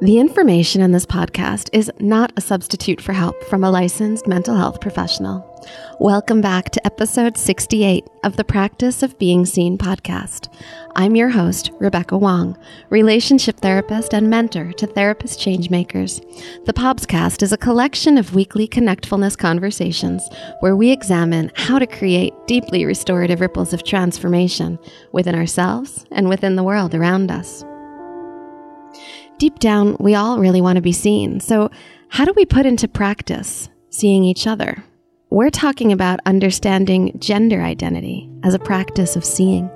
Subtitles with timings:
[0.00, 4.54] The information in this podcast is not a substitute for help from a licensed mental
[4.54, 5.44] health professional.
[5.98, 10.54] Welcome back to episode 68 of the Practice of Being Seen podcast.
[10.94, 12.56] I'm your host, Rebecca Wong,
[12.90, 16.20] relationship therapist and mentor to therapist changemakers.
[16.64, 20.22] The Pobscast is a collection of weekly connectfulness conversations
[20.60, 24.78] where we examine how to create deeply restorative ripples of transformation
[25.10, 27.64] within ourselves and within the world around us.
[29.38, 31.38] Deep down, we all really want to be seen.
[31.38, 31.70] So,
[32.08, 34.82] how do we put into practice seeing each other?
[35.30, 39.70] We're talking about understanding gender identity as a practice of seeing.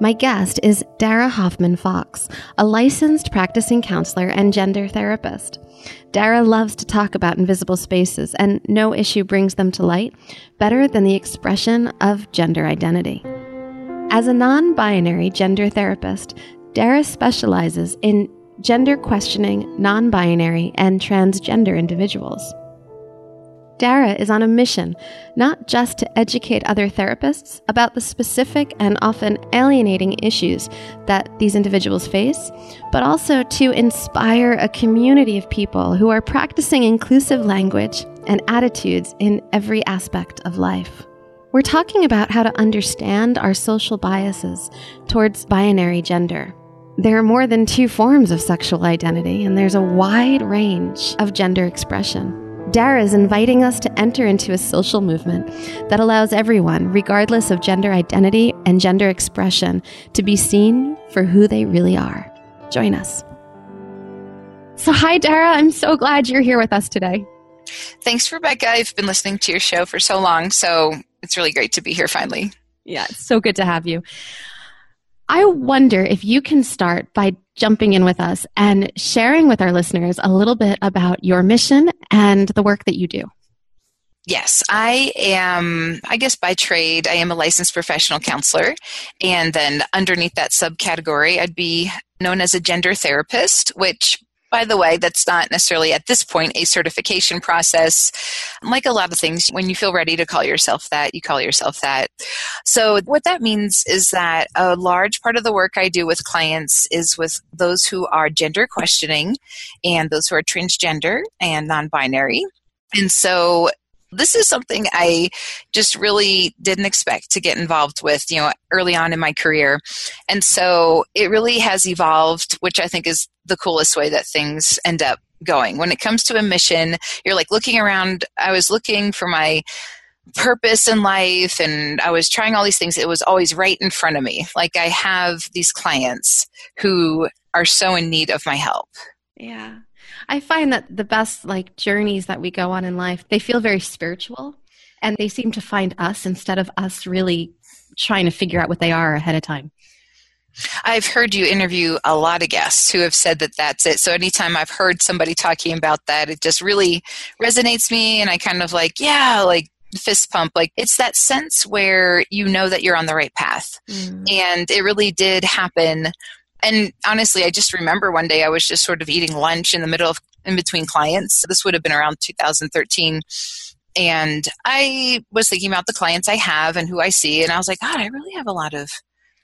[0.00, 5.58] My guest is Dara Hoffman Fox, a licensed practicing counselor and gender therapist.
[6.12, 10.14] Dara loves to talk about invisible spaces, and no issue brings them to light
[10.58, 13.22] better than the expression of gender identity.
[14.10, 16.38] As a non binary gender therapist,
[16.72, 18.28] Dara specializes in
[18.60, 22.54] gender questioning, non binary, and transgender individuals.
[23.80, 24.94] Dara is on a mission
[25.36, 30.68] not just to educate other therapists about the specific and often alienating issues
[31.06, 32.50] that these individuals face,
[32.92, 39.14] but also to inspire a community of people who are practicing inclusive language and attitudes
[39.18, 41.06] in every aspect of life.
[41.52, 44.70] We're talking about how to understand our social biases
[45.08, 46.54] towards binary gender
[46.98, 51.32] there are more than two forms of sexual identity, and there's a wide range of
[51.32, 52.36] gender expression.
[52.72, 55.48] Dara is inviting us to enter into a social movement
[55.88, 59.82] that allows everyone, regardless of gender identity and gender expression,
[60.12, 62.30] to be seen for who they really are.
[62.70, 63.24] Join us.
[64.76, 65.50] So, hi, Dara.
[65.50, 67.24] I'm so glad you're here with us today.
[68.02, 68.68] Thanks, Rebecca.
[68.68, 71.92] I've been listening to your show for so long, so it's really great to be
[71.92, 72.52] here finally.
[72.84, 74.02] Yeah, it's so good to have you.
[75.30, 79.70] I wonder if you can start by jumping in with us and sharing with our
[79.70, 83.22] listeners a little bit about your mission and the work that you do.
[84.26, 88.74] Yes, I am, I guess by trade, I am a licensed professional counselor.
[89.22, 94.18] And then underneath that subcategory, I'd be known as a gender therapist, which
[94.50, 98.12] by the way, that's not necessarily at this point a certification process.
[98.62, 101.40] Like a lot of things, when you feel ready to call yourself that, you call
[101.40, 102.08] yourself that.
[102.64, 106.24] So, what that means is that a large part of the work I do with
[106.24, 109.36] clients is with those who are gender questioning
[109.84, 112.44] and those who are transgender and non binary.
[112.94, 113.70] And so
[114.12, 115.30] this is something I
[115.72, 119.80] just really didn't expect to get involved with, you know, early on in my career.
[120.28, 124.78] And so it really has evolved, which I think is the coolest way that things
[124.84, 125.76] end up going.
[125.76, 128.24] When it comes to a mission, you're like looking around.
[128.38, 129.62] I was looking for my
[130.34, 132.96] purpose in life and I was trying all these things.
[132.96, 134.46] It was always right in front of me.
[134.54, 136.46] Like I have these clients
[136.78, 138.88] who are so in need of my help.
[139.36, 139.78] Yeah.
[140.28, 143.60] I find that the best like journeys that we go on in life, they feel
[143.60, 144.54] very spiritual
[145.02, 147.52] and they seem to find us instead of us really
[147.98, 149.70] trying to figure out what they are ahead of time.
[150.84, 153.98] I've heard you interview a lot of guests who have said that that's it.
[153.98, 157.02] So anytime I've heard somebody talking about that, it just really
[157.42, 158.20] resonates me.
[158.20, 160.52] And I kind of like, yeah, like fist pump.
[160.54, 163.80] Like it's that sense where you know that you're on the right path.
[163.88, 164.30] Mm.
[164.30, 166.08] And it really did happen.
[166.62, 169.80] And honestly, I just remember one day I was just sort of eating lunch in
[169.80, 171.44] the middle of, in between clients.
[171.48, 173.22] This would have been around 2013
[173.96, 177.56] and I was thinking about the clients I have and who I see, and I
[177.56, 178.90] was like, God, I really have a lot of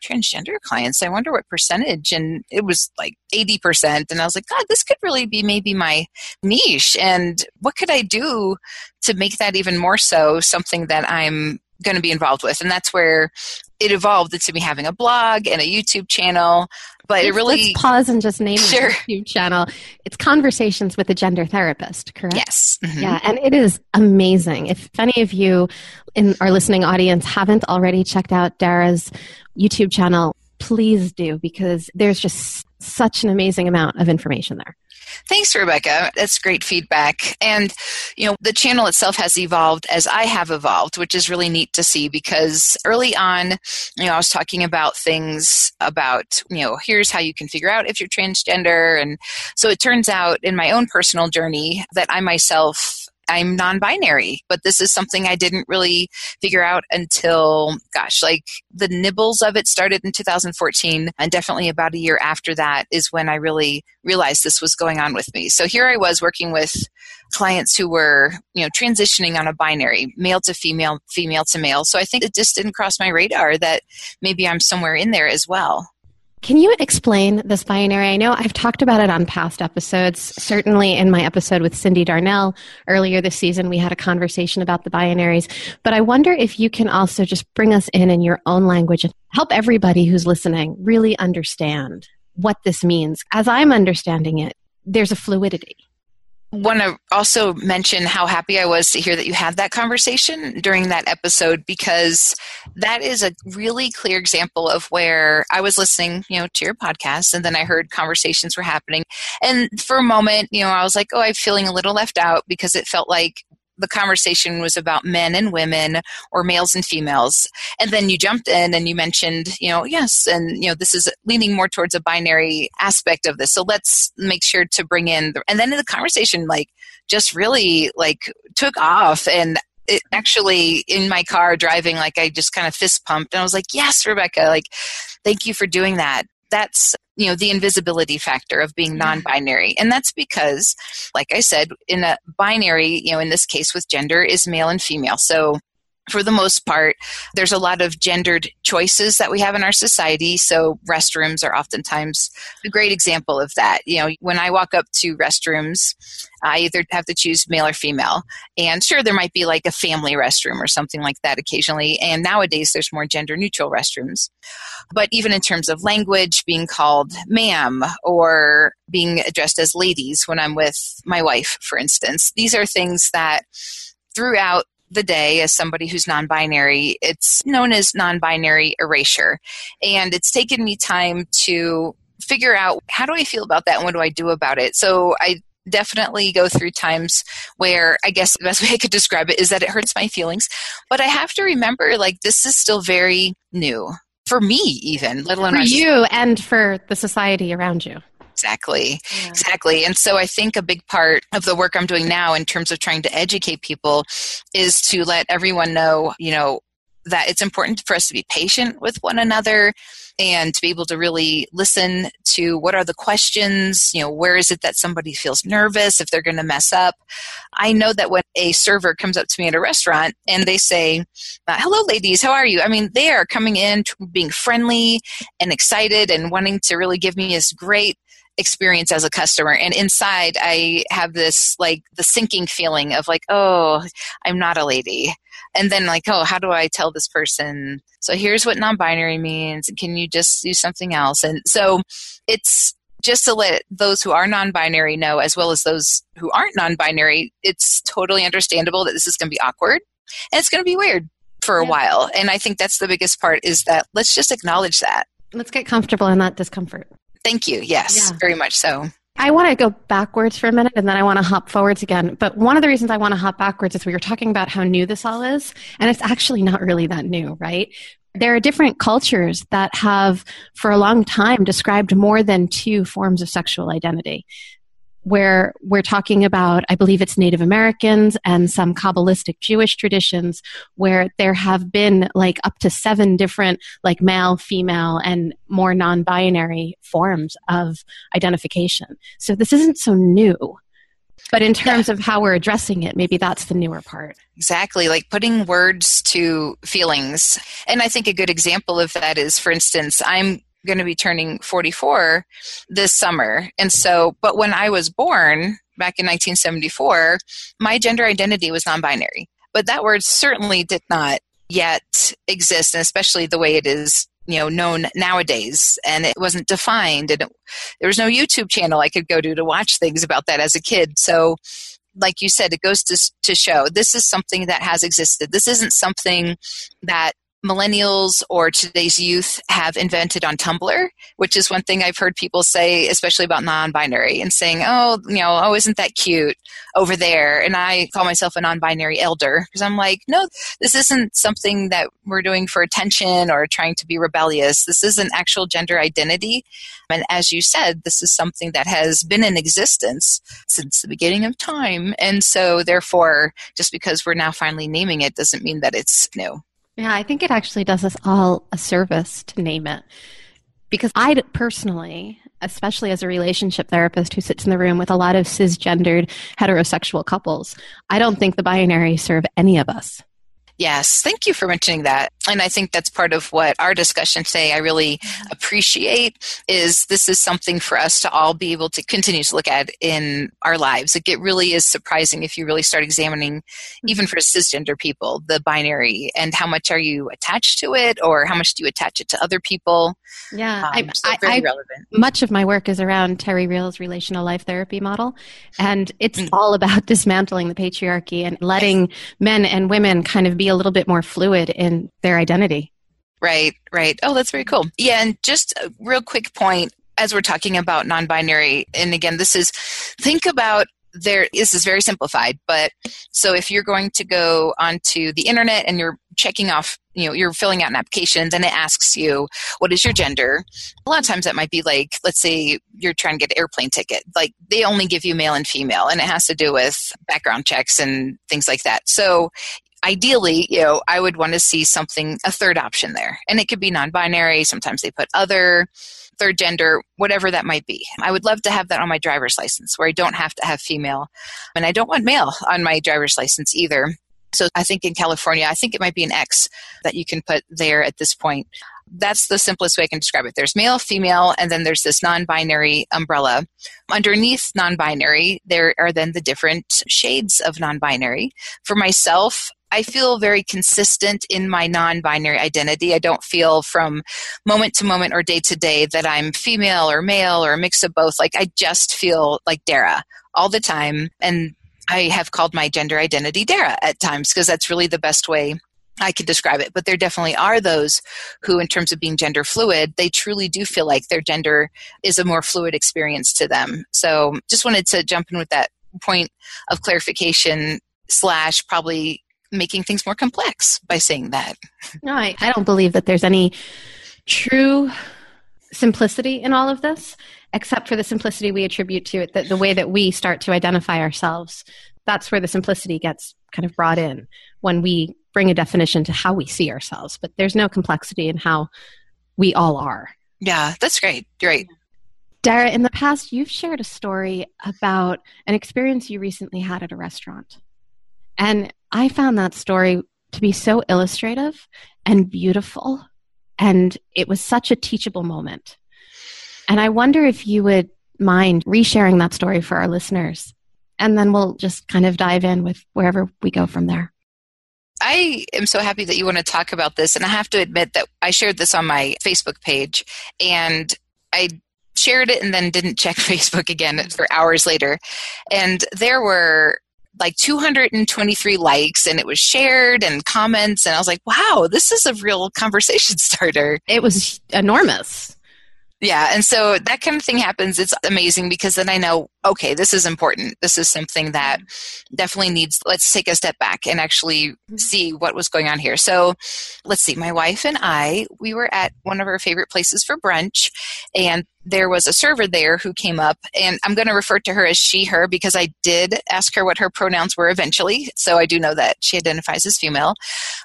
[0.06, 1.03] transgender clients.
[1.03, 2.12] I wonder what percentage.
[2.12, 4.11] And it was like 80%.
[4.11, 6.06] And I was like, God, this could really be maybe my
[6.43, 6.97] niche.
[7.00, 8.56] And what could I do
[9.03, 12.61] to make that even more so something that I'm going to be involved with?
[12.61, 13.31] And that's where
[13.78, 16.69] it evolved into me having a blog and a YouTube channel.
[17.09, 18.91] But it really let's pause and just name sure.
[19.06, 19.67] the YouTube channel.
[20.05, 22.34] It's Conversations with a Gender Therapist, correct?
[22.34, 22.78] Yes.
[22.84, 23.00] Mm-hmm.
[23.00, 24.67] Yeah, and it is amazing.
[24.67, 25.69] If any of you
[26.15, 29.12] in our listening audience haven't already checked out Dara's
[29.59, 34.76] YouTube channel, please do because there's just such an amazing amount of information there.
[35.29, 36.11] Thanks, Rebecca.
[36.14, 37.37] That's great feedback.
[37.41, 37.73] And,
[38.17, 41.73] you know, the channel itself has evolved as I have evolved, which is really neat
[41.75, 43.53] to see because early on,
[43.97, 47.70] you know, I was talking about things about, you know, here's how you can figure
[47.70, 49.00] out if you're transgender.
[49.00, 49.19] And
[49.55, 54.40] so it turns out in my own personal journey that I myself I'm non binary,
[54.49, 56.08] but this is something I didn't really
[56.40, 61.11] figure out until, gosh, like the nibbles of it started in 2014.
[61.19, 64.99] And definitely about a year after that is when I really realized this was going
[64.99, 65.49] on with me.
[65.49, 66.75] So here I was working with
[67.32, 71.84] clients who were, you know, transitioning on a binary, male to female, female to male.
[71.84, 73.82] So I think it just didn't cross my radar that
[74.23, 75.90] maybe I'm somewhere in there as well.
[76.43, 78.06] Can you explain this binary?
[78.06, 80.21] I know I've talked about it on past episodes.
[80.21, 82.55] Certainly in my episode with Cindy Darnell
[82.87, 85.50] earlier this season, we had a conversation about the binaries.
[85.83, 89.03] But I wonder if you can also just bring us in in your own language
[89.03, 93.25] and help everybody who's listening really understand what this means.
[93.33, 95.86] As I'm understanding it, there's a fluidity
[96.52, 100.60] want to also mention how happy I was to hear that you had that conversation
[100.60, 102.34] during that episode because
[102.76, 106.75] that is a really clear example of where I was listening, you know, to your
[106.75, 109.04] podcast and then I heard conversations were happening.
[109.43, 112.19] And for a moment, you know, I was like, oh, I'm feeling a little left
[112.19, 113.44] out because it felt like
[113.78, 116.00] the conversation was about men and women
[116.32, 117.46] or males and females.
[117.81, 120.94] And then you jumped in and you mentioned you know yes and you know this
[120.94, 123.52] is leaning more towards a binary aspect of this.
[123.52, 126.69] So let's make sure to bring in the, and then the conversation like
[127.08, 129.28] just really like took off.
[129.28, 129.58] And
[129.88, 133.43] it actually in my car driving like i just kind of fist pumped and i
[133.43, 134.64] was like yes rebecca like
[135.25, 139.76] thank you for doing that that's you know the invisibility factor of being non-binary.
[139.78, 140.75] And that's because
[141.14, 144.69] like i said in a binary you know in this case with gender is male
[144.69, 145.16] and female.
[145.16, 145.58] So
[146.08, 146.97] for the most part,
[147.35, 150.37] there's a lot of gendered choices that we have in our society.
[150.37, 152.31] So restrooms are oftentimes
[152.64, 153.81] a great example of that.
[153.87, 155.94] You know, when I walk up to restrooms,
[156.43, 158.23] I either have to choose male or female.
[158.56, 161.99] And sure, there might be like a family restroom or something like that occasionally.
[161.99, 164.31] And nowadays, there's more gender neutral restrooms.
[164.93, 170.38] But even in terms of language, being called ma'am or being addressed as ladies when
[170.38, 173.43] I'm with my wife, for instance, these are things that
[174.14, 179.38] throughout the day as somebody who's non binary, it's known as non binary erasure.
[179.83, 183.85] And it's taken me time to figure out how do I feel about that and
[183.85, 184.75] what do I do about it.
[184.75, 187.25] So I definitely go through times
[187.56, 190.09] where I guess the best way I could describe it is that it hurts my
[190.09, 190.49] feelings.
[190.88, 193.93] But I have to remember like this is still very new
[194.27, 197.99] for me even, let alone for you and for the society around you.
[198.37, 199.00] Exactly.
[199.23, 199.29] Yeah.
[199.29, 199.85] Exactly.
[199.87, 202.71] And so I think a big part of the work I'm doing now in terms
[202.71, 204.05] of trying to educate people
[204.55, 206.61] is to let everyone know, you know,
[207.06, 209.73] that it's important for us to be patient with one another
[210.19, 214.37] and to be able to really listen to what are the questions, you know, where
[214.37, 216.94] is it that somebody feels nervous if they're going to mess up.
[217.55, 220.59] I know that when a server comes up to me at a restaurant and they
[220.59, 221.05] say,
[221.47, 222.61] uh, hello ladies, how are you?
[222.61, 225.00] I mean, they are coming in being friendly
[225.38, 227.97] and excited and wanting to really give me this great
[228.38, 229.53] experience as a customer.
[229.53, 233.85] And inside i have this like the sinking feeling of like oh
[234.25, 235.15] i'm not a lady.
[235.55, 237.81] And then like oh how do i tell this person?
[238.00, 239.71] So here's what non-binary means.
[239.79, 241.25] Can you just do something else?
[241.25, 241.81] And so
[242.27, 246.56] it's just to let those who are non-binary know as well as those who aren't
[246.56, 249.81] non-binary it's totally understandable that this is going to be awkward
[250.33, 251.09] and it's going to be weird
[251.41, 251.71] for a yeah.
[251.71, 252.11] while.
[252.15, 255.05] And i think that's the biggest part is that let's just acknowledge that.
[255.33, 256.88] Let's get comfortable in that discomfort
[257.26, 257.61] Thank you.
[257.61, 258.17] Yes, yeah.
[258.20, 258.87] very much so.
[259.19, 261.82] I want to go backwards for a minute and then I want to hop forwards
[261.82, 262.14] again.
[262.14, 264.49] But one of the reasons I want to hop backwards is we were talking about
[264.49, 267.75] how new this all is, and it's actually not really that new, right?
[268.14, 270.25] There are different cultures that have,
[270.55, 274.25] for a long time, described more than two forms of sexual identity
[275.06, 280.43] where we're talking about, I believe it's Native Americans and some Kabbalistic Jewish traditions,
[280.75, 286.03] where there have been like up to seven different, like male, female, and more non
[286.03, 287.85] binary forms of
[288.16, 288.99] identification.
[289.21, 290.37] So this isn't so new.
[291.30, 291.95] But in terms yeah.
[291.95, 294.16] of how we're addressing it, maybe that's the newer part.
[294.37, 297.38] Exactly, like putting words to feelings.
[297.69, 300.94] And I think a good example of that is, for instance, I'm going to be
[300.94, 302.26] turning 44
[302.68, 303.49] this summer.
[303.58, 307.18] And so, but when I was born back in 1974,
[307.61, 309.28] my gender identity was non binary.
[309.54, 314.38] But that word certainly did not yet exist, and especially the way it is you
[314.38, 317.32] know known nowadays and it wasn't defined and it,
[317.80, 320.54] there was no youtube channel i could go to to watch things about that as
[320.56, 321.37] a kid so
[321.94, 325.46] like you said it goes to, to show this is something that has existed this
[325.46, 326.37] isn't something
[326.82, 327.12] that
[327.47, 332.43] millennials or today's youth have invented on Tumblr, which is one thing I've heard people
[332.43, 336.37] say, especially about non binary, and saying, oh, you know, oh, isn't that cute
[336.75, 337.43] over there?
[337.43, 340.29] And I call myself a non binary elder because I'm like, no,
[340.61, 344.65] this isn't something that we're doing for attention or trying to be rebellious.
[344.65, 346.45] This is an actual gender identity.
[346.91, 351.25] And as you said, this is something that has been in existence since the beginning
[351.25, 351.95] of time.
[351.99, 356.43] And so, therefore, just because we're now finally naming it doesn't mean that it's new.
[356.76, 359.83] Yeah, I think it actually does us all a service to name it.
[360.68, 364.97] Because I personally, especially as a relationship therapist who sits in the room with a
[364.97, 367.56] lot of cisgendered heterosexual couples,
[367.88, 370.02] I don't think the binary serve any of us.
[370.59, 372.12] Yes, thank you for mentioning that.
[372.28, 377.09] And I think that's part of what our discussion today I really appreciate is this
[377.09, 380.59] is something for us to all be able to continue to look at in our
[380.59, 380.95] lives.
[380.95, 383.88] Like it really is surprising if you really start examining, mm-hmm.
[383.88, 388.25] even for cisgender people, the binary and how much are you attached to it or
[388.25, 389.95] how much do you attach it to other people.
[390.33, 391.87] Yeah, um, I, so very I, relevant.
[391.92, 395.14] Much of my work is around Terry Real's relational life therapy model,
[395.59, 396.35] and it's mm-hmm.
[396.35, 398.88] all about dismantling the patriarchy and letting
[399.21, 402.73] men and women kind of be a little bit more fluid in their identity.
[403.20, 403.99] Right, right.
[404.02, 404.66] Oh, that's very cool.
[404.78, 409.16] Yeah, and just a real quick point as we're talking about non binary, and again,
[409.16, 409.50] this is
[410.00, 410.66] think about
[411.02, 412.73] there this is very simplified but
[413.11, 417.12] so if you're going to go onto the internet and you're checking off you know
[417.12, 420.44] you're filling out an application then it asks you what is your gender
[420.87, 423.38] a lot of times that might be like let's say you're trying to get an
[423.38, 426.52] airplane ticket like they only give you male and female and it has to do
[426.52, 429.30] with background checks and things like that so
[429.87, 433.21] ideally, you know, I would want to see something, a third option there.
[433.28, 434.45] And it could be non binary.
[434.45, 435.69] Sometimes they put other,
[436.19, 437.87] third gender, whatever that might be.
[438.02, 440.45] I would love to have that on my driver's license where I don't have to
[440.45, 441.07] have female.
[441.55, 443.95] And I don't want male on my driver's license either.
[444.35, 446.49] So I think in California, I think it might be an X
[446.83, 448.47] that you can put there at this point.
[448.88, 450.35] That's the simplest way I can describe it.
[450.37, 453.45] There's male, female, and then there's this non binary umbrella.
[453.90, 458.31] Underneath non binary, there are then the different shades of non binary.
[458.62, 462.94] For myself, I feel very consistent in my non binary identity.
[462.94, 464.02] I don't feel from
[464.44, 467.82] moment to moment or day to day that I'm female or male or a mix
[467.82, 468.14] of both.
[468.18, 470.04] Like I just feel like Dara
[470.35, 471.11] all the time.
[471.20, 471.54] And
[471.88, 475.54] I have called my gender identity Dara at times because that's really the best way
[476.00, 476.73] I can describe it.
[476.75, 478.02] But there definitely are those
[478.42, 481.70] who, in terms of being gender fluid, they truly do feel like their gender
[482.02, 483.85] is a more fluid experience to them.
[483.92, 485.70] So just wanted to jump in with that
[486.02, 486.30] point
[486.70, 489.23] of clarification slash probably
[489.53, 491.55] making things more complex by saying that.
[492.03, 493.53] No, I, I don't believe that there's any
[494.26, 494.91] true
[495.73, 497.17] simplicity in all of this,
[497.53, 500.53] except for the simplicity we attribute to it, that the way that we start to
[500.53, 501.65] identify ourselves.
[502.07, 504.29] That's where the simplicity gets kind of brought in
[504.61, 507.19] when we bring a definition to how we see ourselves.
[507.21, 508.69] But there's no complexity in how
[509.37, 510.09] we all are.
[510.41, 511.26] Yeah, that's great.
[511.41, 511.69] Great.
[512.43, 516.93] Dara, in the past, you've shared a story about an experience you recently had at
[516.93, 517.59] a restaurant.
[518.38, 520.02] And I found that story
[520.33, 521.69] to be so illustrative
[522.05, 523.05] and beautiful.
[523.59, 525.78] And it was such a teachable moment.
[526.69, 530.55] And I wonder if you would mind resharing that story for our listeners.
[530.99, 534.12] And then we'll just kind of dive in with wherever we go from there.
[535.00, 537.16] I am so happy that you want to talk about this.
[537.16, 540.05] And I have to admit that I shared this on my Facebook page
[540.40, 540.93] and
[541.33, 541.49] I
[541.97, 544.99] shared it and then didn't check Facebook again for hours later.
[545.50, 546.78] And there were
[547.18, 551.90] like 223 likes and it was shared and comments and I was like, wow, this
[551.92, 553.78] is a real conversation starter.
[553.87, 555.37] It was enormous.
[556.00, 557.78] Yeah, and so that kind of thing happens.
[557.78, 560.54] It's amazing because then I know, okay, this is important.
[560.61, 561.61] This is something that
[562.14, 564.76] definitely needs, let's take a step back and actually mm-hmm.
[564.76, 565.96] see what was going on here.
[565.96, 566.35] So
[566.85, 570.18] let's see, my wife and I, we were at one of our favorite places for
[570.18, 570.70] brunch,
[571.14, 574.54] and there was a server there who came up, and I'm going to refer to
[574.54, 578.08] her as she, her, because I did ask her what her pronouns were eventually.
[578.14, 580.14] So I do know that she identifies as female.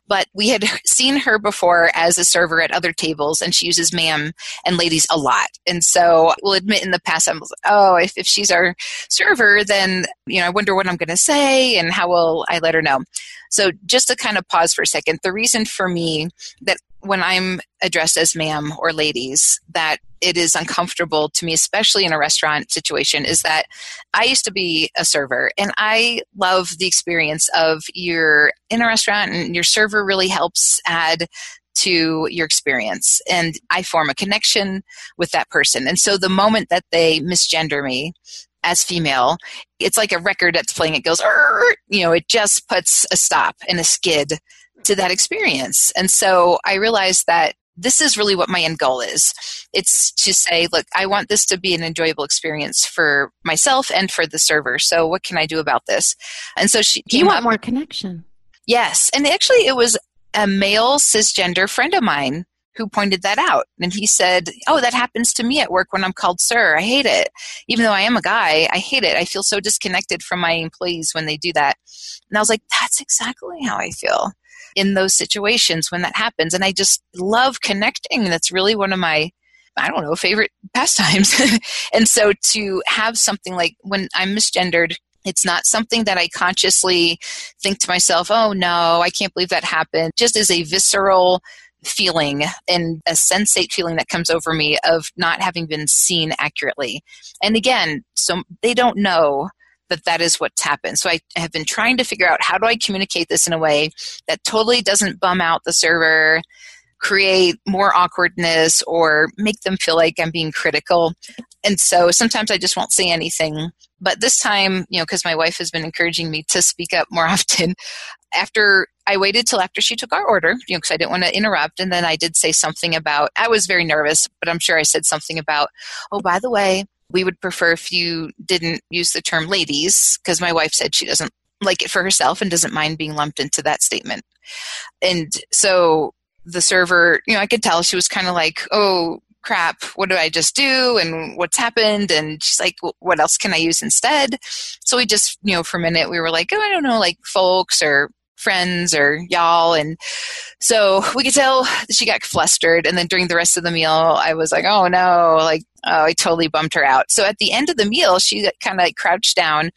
[0.07, 3.91] But we had seen her before as a server at other tables, and she uses
[3.91, 4.31] ma'am
[4.63, 5.49] and ladies a lot.
[5.67, 8.75] And so we'll admit in the past, I was like, oh, if, if she's our
[9.09, 12.59] server, then, you know, I wonder what I'm going to say and how will I
[12.59, 13.01] let her know.
[13.49, 16.29] So just to kind of pause for a second, the reason for me
[16.61, 22.05] that when I'm addressed as ma'am or ladies, that it is uncomfortable to me, especially
[22.05, 23.65] in a restaurant situation, is that
[24.13, 28.87] I used to be a server and I love the experience of you're in a
[28.87, 31.27] restaurant and your server really helps add
[31.73, 34.83] to your experience and I form a connection
[35.17, 35.87] with that person.
[35.87, 38.13] And so the moment that they misgender me
[38.63, 39.37] as female,
[39.79, 41.19] it's like a record that's playing, it goes,
[41.87, 44.33] you know, it just puts a stop and a skid
[44.85, 45.91] to that experience.
[45.95, 49.33] And so I realized that this is really what my end goal is.
[49.73, 54.11] It's to say, look, I want this to be an enjoyable experience for myself and
[54.11, 54.77] for the server.
[54.77, 56.15] So what can I do about this?
[56.57, 58.25] And so she you want more connection.
[58.67, 59.09] Yes.
[59.13, 59.97] And actually it was
[60.33, 62.45] a male cisgender friend of mine
[62.75, 63.65] who pointed that out.
[63.81, 66.77] And he said, Oh, that happens to me at work when I'm called sir.
[66.77, 67.29] I hate it.
[67.67, 69.17] Even though I am a guy, I hate it.
[69.17, 71.77] I feel so disconnected from my employees when they do that.
[72.29, 74.31] And I was like, That's exactly how I feel
[74.75, 76.53] in those situations when that happens.
[76.53, 78.25] And I just love connecting.
[78.25, 79.31] That's really one of my
[79.77, 81.33] I don't know, favorite pastimes.
[81.93, 87.19] and so to have something like when I'm misgendered It's not something that I consciously
[87.61, 90.11] think to myself, oh no, I can't believe that happened.
[90.17, 91.41] Just as a visceral
[91.83, 97.01] feeling and a sensate feeling that comes over me of not having been seen accurately.
[97.41, 99.49] And again, so they don't know
[99.91, 100.97] that that is what's happened.
[100.97, 103.59] So I have been trying to figure out how do I communicate this in a
[103.59, 103.91] way
[104.27, 106.41] that totally doesn't bum out the server,
[106.99, 111.13] create more awkwardness, or make them feel like I'm being critical.
[111.63, 113.69] And so sometimes I just won't say anything.
[113.99, 117.07] But this time, you know, because my wife has been encouraging me to speak up
[117.11, 117.75] more often,
[118.33, 121.23] after I waited till after she took our order, you know, because I didn't want
[121.23, 121.79] to interrupt.
[121.79, 124.83] And then I did say something about, I was very nervous, but I'm sure I
[124.83, 125.69] said something about,
[126.11, 130.41] oh, by the way, we would prefer if you didn't use the term ladies because
[130.41, 133.61] my wife said she doesn't like it for herself and doesn't mind being lumped into
[133.61, 134.23] that statement.
[135.01, 136.13] And so
[136.45, 140.09] the server, you know, I could tell she was kind of like, oh, crap, what
[140.09, 140.97] did I just do?
[140.97, 142.11] And what's happened?
[142.11, 144.37] And she's like, what else can I use instead?
[144.41, 146.99] So we just, you know, for a minute, we were like, oh, I don't know,
[146.99, 149.73] like folks or friends or y'all.
[149.73, 149.97] And
[150.59, 152.85] so we could tell she got flustered.
[152.85, 156.05] And then during the rest of the meal, I was like, oh no, like, oh,
[156.05, 157.05] I totally bumped her out.
[157.09, 159.71] So at the end of the meal, she kind of like crouched down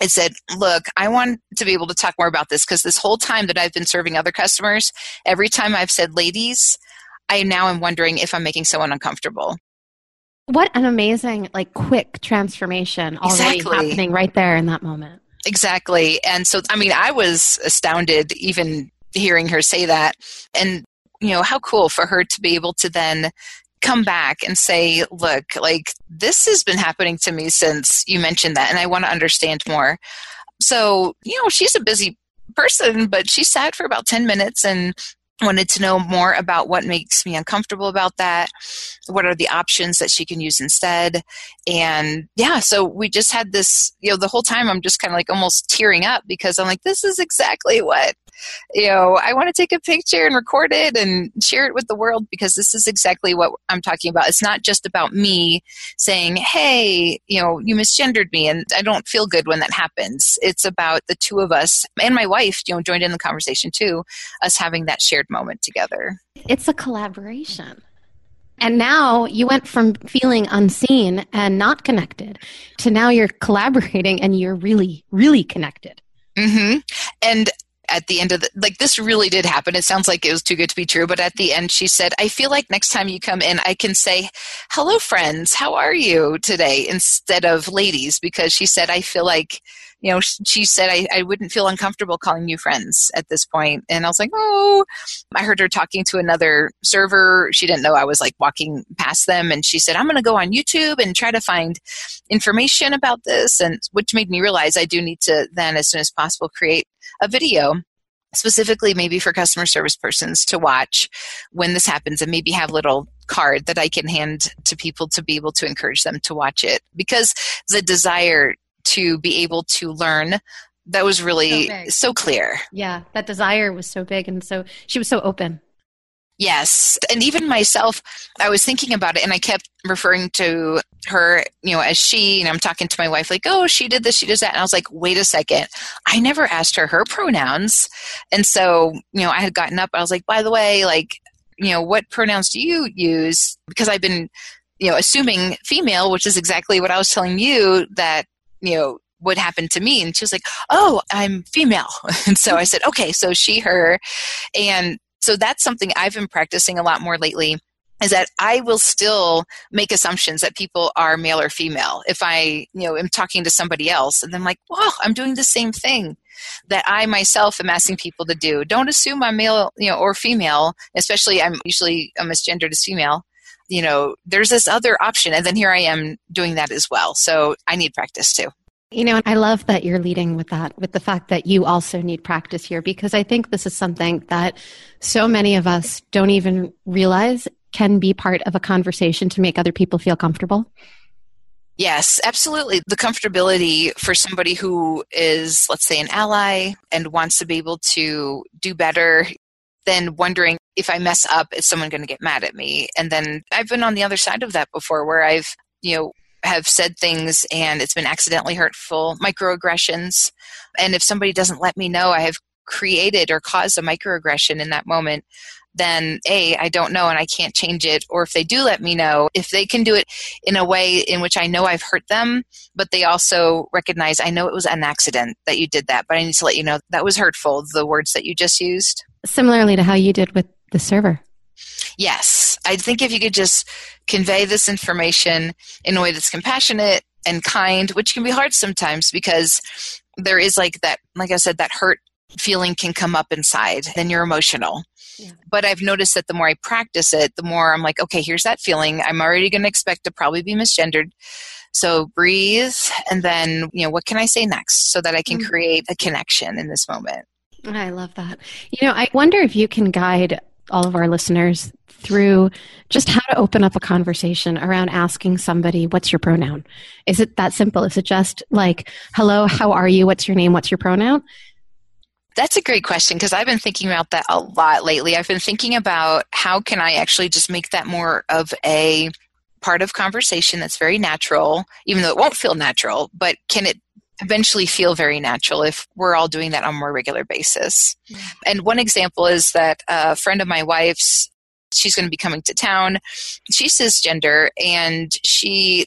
[0.00, 2.98] and said, Look, I want to be able to talk more about this because this
[2.98, 4.92] whole time that I've been serving other customers,
[5.24, 6.78] every time I've said ladies,
[7.28, 9.56] I now am wondering if I'm making someone uncomfortable.
[10.46, 13.88] What an amazing, like, quick transformation already exactly.
[13.88, 15.20] happening right there in that moment.
[15.46, 16.22] Exactly.
[16.24, 20.16] And so, I mean, I was astounded even hearing her say that.
[20.58, 20.84] And,
[21.20, 23.30] you know, how cool for her to be able to then
[23.80, 28.56] come back and say, look, like, this has been happening to me since you mentioned
[28.56, 29.98] that, and I want to understand more.
[30.60, 32.18] So, you know, she's a busy
[32.56, 34.94] person, but she sat for about 10 minutes and
[35.42, 38.50] wanted to know more about what makes me uncomfortable about that.
[39.08, 41.22] What are the options that she can use instead?
[41.66, 45.12] And yeah so we just had this you know the whole time i'm just kind
[45.12, 48.14] of like almost tearing up because i'm like this is exactly what
[48.74, 51.86] you know, I want to take a picture and record it and share it with
[51.88, 54.28] the world because this is exactly what I'm talking about.
[54.28, 55.62] It's not just about me
[55.98, 60.38] saying, hey, you know, you misgendered me and I don't feel good when that happens.
[60.42, 63.70] It's about the two of us and my wife, you know, joined in the conversation
[63.70, 64.04] too,
[64.42, 66.18] us having that shared moment together.
[66.48, 67.82] It's a collaboration.
[68.58, 72.38] And now you went from feeling unseen and not connected
[72.78, 76.00] to now you're collaborating and you're really, really connected.
[76.38, 76.78] Mm-hmm.
[77.22, 77.50] And
[77.88, 79.76] at the end of the like this really did happen.
[79.76, 81.86] It sounds like it was too good to be true but at the end she
[81.86, 84.28] said i feel like next time you come in i can say
[84.70, 85.54] hello friends.
[85.54, 86.86] How are you today?
[86.88, 89.60] instead of ladies because she said i feel like
[90.00, 93.84] you know she said I, I wouldn't feel uncomfortable calling you friends at this point.
[93.88, 94.84] And i was like oh.
[95.34, 97.50] I heard her talking to another server.
[97.52, 100.22] She didn't know i was like walking past them and she said i'm going to
[100.22, 101.78] go on youtube and try to find
[102.30, 106.00] information about this and which made me realize i do need to then as soon
[106.00, 106.86] as possible create
[107.20, 107.82] a video
[108.34, 111.08] specifically maybe for customer service persons to watch
[111.52, 115.22] when this happens and maybe have little card that I can hand to people to
[115.22, 117.34] be able to encourage them to watch it because
[117.68, 120.38] the desire to be able to learn
[120.88, 122.60] that was really so, so clear.
[122.70, 125.60] Yeah, that desire was so big and so she was so open.
[126.38, 126.98] Yes.
[127.10, 128.02] And even myself,
[128.40, 132.40] I was thinking about it and I kept referring to her, you know, as she,
[132.40, 134.50] and I'm talking to my wife, like, oh, she did this, she does that.
[134.50, 135.66] And I was like, wait a second.
[136.06, 137.88] I never asked her her pronouns.
[138.30, 141.18] And so, you know, I had gotten up, I was like, by the way, like,
[141.58, 143.56] you know, what pronouns do you use?
[143.66, 144.28] Because I've been,
[144.78, 148.24] you know, assuming female, which is exactly what I was telling you that,
[148.60, 150.02] you know, would happen to me.
[150.02, 151.88] And she was like, oh, I'm female.
[152.26, 153.98] And so I said, okay, so she, her.
[154.58, 157.58] And so that's something I've been practicing a lot more lately
[158.00, 162.02] is that I will still make assumptions that people are male or female.
[162.06, 165.34] If I, you know, am talking to somebody else and I'm like, well, I'm doing
[165.34, 166.16] the same thing
[166.68, 168.64] that I myself am asking people to do.
[168.64, 173.24] Don't assume I'm male, you know, or female, especially I'm usually a misgendered as female.
[173.68, 175.32] You know, there's this other option.
[175.32, 177.16] And then here I am doing that as well.
[177.16, 178.50] So I need practice too.
[178.92, 182.00] You know, I love that you're leading with that, with the fact that you also
[182.00, 184.56] need practice here, because I think this is something that
[185.00, 189.58] so many of us don't even realize can be part of a conversation to make
[189.58, 190.70] other people feel comfortable.
[191.76, 192.80] Yes, absolutely.
[192.86, 197.78] The comfortability for somebody who is, let's say, an ally and wants to be able
[197.78, 199.26] to do better
[199.84, 202.88] than wondering if I mess up, is someone going to get mad at me?
[202.96, 206.12] And then I've been on the other side of that before where I've, you know,
[206.42, 210.30] have said things and it's been accidentally hurtful, microaggressions.
[210.78, 214.70] And if somebody doesn't let me know I have created or caused a microaggression in
[214.70, 215.24] that moment,
[215.76, 218.04] then A, I don't know and I can't change it.
[218.08, 220.06] Or if they do let me know, if they can do it
[220.42, 222.42] in a way in which I know I've hurt them,
[222.74, 226.16] but they also recognize I know it was an accident that you did that, but
[226.16, 229.04] I need to let you know that was hurtful, the words that you just used.
[229.24, 231.20] Similarly to how you did with the server.
[231.98, 232.55] Yes.
[232.66, 233.68] I think if you could just
[234.06, 235.52] convey this information
[235.84, 239.60] in a way that's compassionate and kind, which can be hard sometimes because
[240.16, 241.98] there is like that, like I said, that hurt
[242.38, 244.82] feeling can come up inside, then you're emotional.
[245.18, 245.32] Yeah.
[245.50, 248.42] But I've noticed that the more I practice it, the more I'm like, okay, here's
[248.42, 249.00] that feeling.
[249.00, 251.10] I'm already going to expect to probably be misgendered.
[251.72, 252.74] So breathe,
[253.10, 255.48] and then, you know, what can I say next so that I can mm-hmm.
[255.48, 257.26] create a connection in this moment?
[257.66, 258.38] I love that.
[258.70, 261.72] You know, I wonder if you can guide all of our listeners
[262.06, 262.50] through
[262.88, 266.64] just how to open up a conversation around asking somebody, What's your pronoun?
[267.06, 267.84] Is it that simple?
[267.84, 270.06] Is it just like, Hello, how are you?
[270.06, 270.52] What's your name?
[270.52, 271.22] What's your pronoun?
[272.36, 275.16] That's a great question because I've been thinking about that a lot lately.
[275.16, 279.10] I've been thinking about how can I actually just make that more of a
[279.62, 283.80] part of conversation that's very natural, even though it won't feel natural, but can it
[284.22, 287.96] eventually feel very natural if we're all doing that on a more regular basis.
[288.10, 288.28] Mm-hmm.
[288.46, 291.30] And one example is that a friend of my wife's,
[291.76, 292.98] she's going to be coming to town.
[293.50, 295.86] She's cisgender and she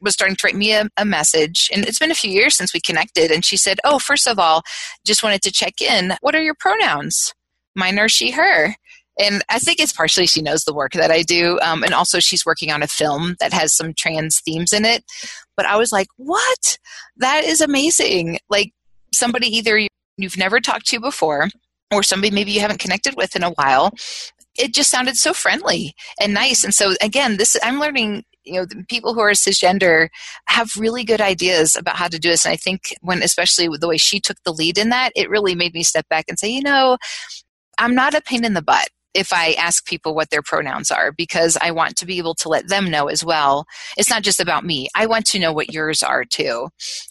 [0.00, 2.72] was starting to write me a, a, message and it's been a few years since
[2.72, 4.62] we connected and she said oh first of all
[5.04, 6.14] just wanted to check in.
[6.20, 7.34] What are your pronouns?
[7.74, 8.74] Mine are she her?
[9.20, 12.20] And i think it's partially she knows the work that i do um, and also
[12.20, 15.04] she's working on a film that has some trans themes in it.
[15.56, 16.78] But i was like what?
[17.16, 18.38] That is amazing.
[18.48, 18.72] Like
[19.12, 19.80] somebody either
[20.16, 21.48] you've never talked to before
[21.92, 23.90] or somebody maybe you haven't connected with in a while
[24.58, 28.66] it just sounded so friendly and nice and so again this i'm learning you know
[28.88, 30.08] people who are cisgender
[30.46, 33.80] have really good ideas about how to do this and i think when especially with
[33.80, 36.38] the way she took the lead in that it really made me step back and
[36.38, 36.98] say you know
[37.78, 41.12] i'm not a pain in the butt if I ask people what their pronouns are
[41.12, 43.64] because I want to be able to let them know as well.
[43.96, 44.88] It's not just about me.
[44.94, 46.68] I want to know what yours are too.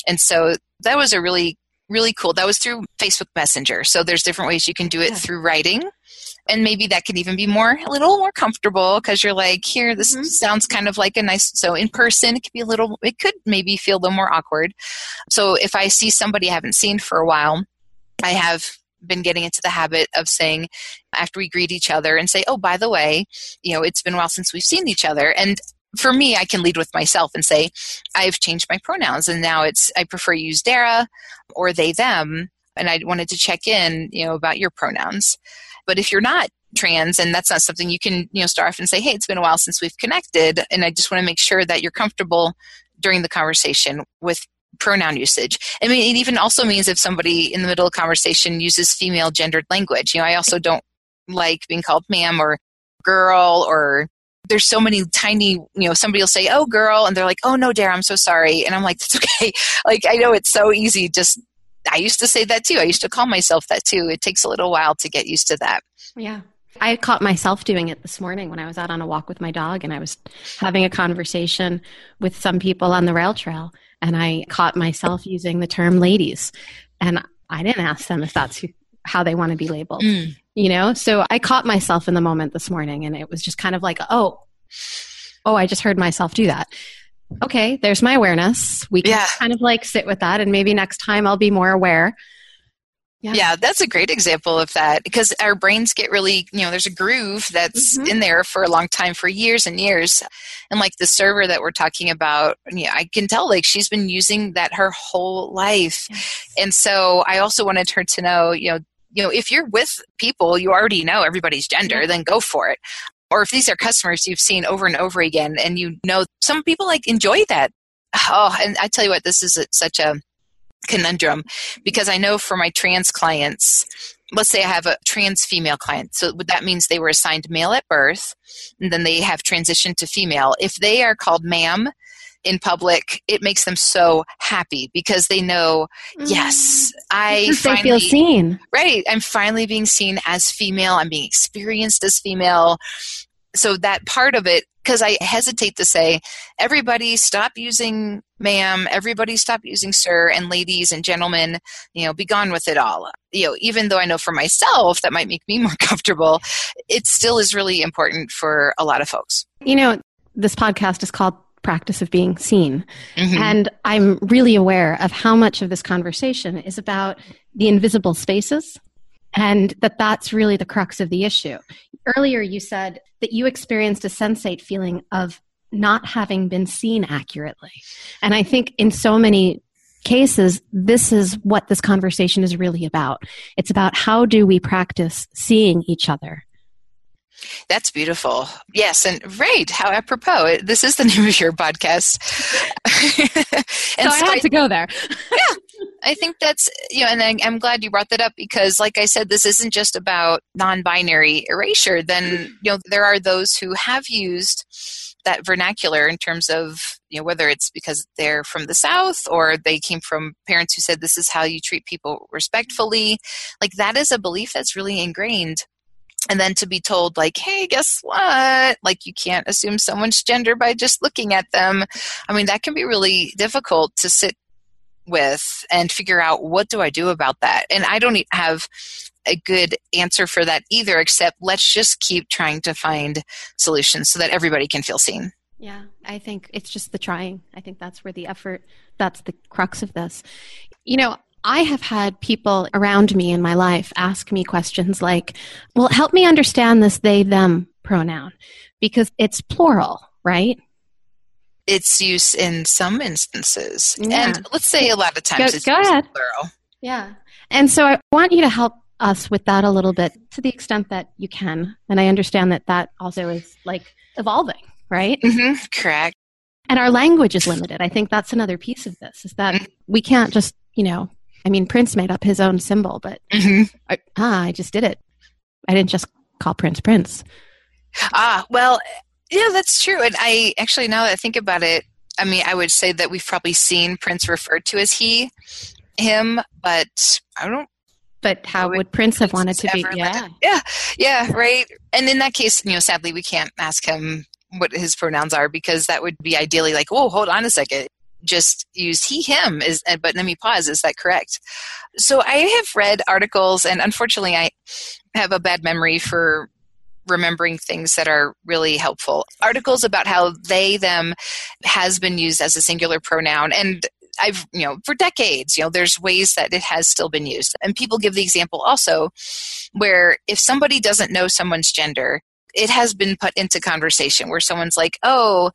[0.08, 1.58] And so that was a really
[1.90, 2.34] really cool.
[2.34, 3.84] That was through Facebook Messenger.
[3.84, 5.16] So there's different ways you can do it yeah.
[5.16, 5.84] through writing
[6.50, 9.96] and maybe that could even be more a little more comfortable because you're like here
[9.96, 10.24] this mm-hmm.
[10.24, 13.20] sounds kind of like a nice so in person it could be a little it
[13.20, 14.74] could maybe feel a little more awkward
[15.30, 17.64] so if i see somebody i haven't seen for a while
[18.24, 18.66] i have
[19.06, 20.68] been getting into the habit of saying
[21.14, 23.26] after we greet each other and say oh by the way
[23.62, 25.60] you know it's been a while since we've seen each other and
[25.98, 27.70] for me i can lead with myself and say
[28.16, 31.08] i've changed my pronouns and now it's i prefer use dara
[31.56, 35.38] or they them and i wanted to check in you know about your pronouns
[35.88, 38.80] but if you're not trans and that's not something you can, you know, start off
[38.80, 41.26] and say, hey, it's been a while since we've connected, and I just want to
[41.26, 42.54] make sure that you're comfortable
[43.00, 44.46] during the conversation with
[44.80, 45.58] pronoun usage.
[45.82, 49.32] I mean, it even also means if somebody in the middle of conversation uses female
[49.32, 50.14] gendered language.
[50.14, 50.84] You know, I also don't
[51.28, 52.58] like being called ma'am or
[53.04, 54.08] girl or
[54.50, 57.56] there's so many tiny, you know, somebody will say, oh, girl, and they're like, oh,
[57.56, 58.66] no, Dara, I'm so sorry.
[58.66, 59.52] And I'm like, that's okay.
[59.86, 61.40] Like, I know it's so easy just
[61.92, 62.78] I used to say that too.
[62.78, 64.10] I used to call myself that too.
[64.10, 65.82] It takes a little while to get used to that.
[66.16, 66.42] Yeah.
[66.80, 69.42] I caught myself doing it this morning when I was out on a walk with
[69.42, 70.18] my dog and I was
[70.60, 71.82] having a conversation
[72.20, 73.72] with some people on the rail trail
[74.02, 76.52] and I caught myself using the term ladies
[77.02, 78.68] and I didn't ask them if that's who,
[79.04, 80.04] how they want to be labeled.
[80.04, 80.36] Mm.
[80.54, 83.58] You know, so I caught myself in the moment this morning and it was just
[83.58, 84.42] kind of like, oh,
[85.46, 86.68] oh, I just heard myself do that
[87.44, 88.90] okay, there's my awareness.
[88.92, 89.28] We can yeah.
[89.38, 92.16] kind of like sit with that, and maybe next time I'll be more aware.
[93.20, 93.34] Yeah.
[93.34, 93.56] yeah.
[93.56, 96.94] that's a great example of that because our brains get really, you know, there's a
[96.94, 98.08] groove that's mm-hmm.
[98.08, 100.22] in there for a long time, for years and years.
[100.70, 104.08] And like the server that we're talking about, yeah, I can tell like she's been
[104.08, 106.08] using that her whole life.
[106.10, 106.54] Yes.
[106.60, 108.80] And so I also wanted her to know, you know,
[109.12, 112.78] you know, if you're with people, you already know everybody's gender, then go for it
[113.32, 116.64] or if these are customers you've seen over and over again and you know some
[116.64, 117.72] people like enjoy that.
[118.30, 120.16] Oh and i tell you what this is a, such a
[120.88, 121.44] conundrum
[121.84, 123.86] because i know for my trans clients
[124.32, 127.74] let's say i have a trans female client so that means they were assigned male
[127.74, 128.34] at birth
[128.80, 130.54] and then they have transitioned to female.
[130.60, 131.90] If they are called ma'am
[132.44, 135.88] in public, it makes them so happy because they know,
[136.20, 136.30] mm.
[136.30, 138.60] yes, I finally, feel seen.
[138.74, 139.04] Right.
[139.10, 140.94] I'm finally being seen as female.
[140.94, 142.78] I'm being experienced as female.
[143.56, 146.22] So that part of it, because I hesitate to say,
[146.60, 151.60] everybody stop using ma'am, everybody stop using sir, and ladies and gentlemen,
[151.94, 153.12] you know, be gone with it all.
[153.32, 156.40] You know, even though I know for myself that might make me more comfortable,
[156.88, 159.46] it still is really important for a lot of folks.
[159.64, 160.02] You know,
[160.36, 161.36] this podcast is called
[161.68, 162.86] practice of being seen.
[163.18, 163.38] Mm-hmm.
[163.40, 167.20] And I'm really aware of how much of this conversation is about
[167.56, 168.80] the invisible spaces
[169.34, 171.58] and that that's really the crux of the issue.
[172.16, 175.42] earlier you said that you experienced a sensate feeling of
[175.74, 177.74] not having been seen accurately.
[178.22, 179.62] And I think in so many
[180.06, 183.24] cases, this is what this conversation is really about.
[183.58, 186.47] It's about how do we practice seeing each other.
[187.70, 188.48] That's beautiful.
[188.74, 189.70] Yes, and right.
[189.70, 190.58] How apropos.
[190.64, 192.20] This is the name of your podcast.
[193.98, 194.88] and so, so I had I, to go there.
[195.32, 195.56] yeah,
[196.04, 198.98] I think that's you know, and I, I'm glad you brought that up because, like
[198.98, 202.02] I said, this isn't just about non-binary erasure.
[202.02, 202.54] Then mm-hmm.
[202.62, 204.66] you know, there are those who have used
[205.26, 209.58] that vernacular in terms of you know whether it's because they're from the south or
[209.58, 213.18] they came from parents who said this is how you treat people respectfully
[213.62, 215.66] like that is a belief that's really ingrained
[216.30, 220.56] and then to be told like hey guess what like you can't assume someone's gender
[220.56, 221.84] by just looking at them
[222.28, 224.36] i mean that can be really difficult to sit
[225.08, 228.68] with and figure out what do i do about that and i don't have
[229.28, 233.24] a good answer for that either, except let's just keep trying to find
[233.58, 235.32] solutions so that everybody can feel seen.
[235.60, 237.42] Yeah, I think it's just the trying.
[237.54, 238.64] I think that's where the effort,
[238.98, 240.24] that's the crux of this.
[240.86, 245.38] You know, I have had people around me in my life ask me questions like,
[245.76, 248.34] well, help me understand this they, them pronoun
[248.82, 250.60] because it's plural, right?
[251.66, 253.98] Its use in some instances.
[254.00, 254.28] Yeah.
[254.28, 256.08] And let's say a lot of times go, it's go ahead.
[256.14, 256.52] plural.
[256.82, 257.14] Yeah.
[257.50, 260.50] And so I want you to help us with that a little bit to the
[260.50, 261.76] extent that you can.
[261.90, 265.20] And I understand that that also is like evolving, right?
[265.22, 266.16] Mm-hmm, correct.
[266.70, 267.82] And our language is limited.
[267.82, 269.66] I think that's another piece of this is that mm-hmm.
[269.88, 271.10] we can't just, you know,
[271.48, 273.74] I mean, Prince made up his own symbol, but mm-hmm.
[273.90, 275.00] I, ah, I just did it.
[275.70, 276.06] I didn't just
[276.42, 277.24] call Prince Prince.
[278.14, 278.82] Ah, well,
[279.32, 280.04] yeah, that's true.
[280.04, 281.86] And I actually, now that I think about it,
[282.20, 285.32] I mean, I would say that we've probably seen Prince referred to as he,
[285.98, 287.70] him, but I don't
[288.22, 289.86] but how would Prince have wanted to be?
[289.94, 290.28] Yeah.
[290.44, 290.60] yeah,
[290.98, 291.66] yeah, right.
[291.94, 294.26] And in that case, you know, sadly, we can't ask him
[294.58, 297.88] what his pronouns are because that would be ideally like, oh, hold on a second,
[298.24, 301.40] just use he him is but let me pause is that correct
[301.98, 304.50] so i have read articles and unfortunately i
[305.16, 306.50] have a bad memory for
[307.08, 311.14] remembering things that are really helpful articles about how they them
[311.64, 313.88] has been used as a singular pronoun and
[314.20, 317.56] I've, you know, for decades, you know, there's ways that it has still been used.
[317.62, 319.10] And people give the example also
[319.74, 322.22] where if somebody doesn't know someone's gender,
[322.54, 325.52] it has been put into conversation where someone's like, oh,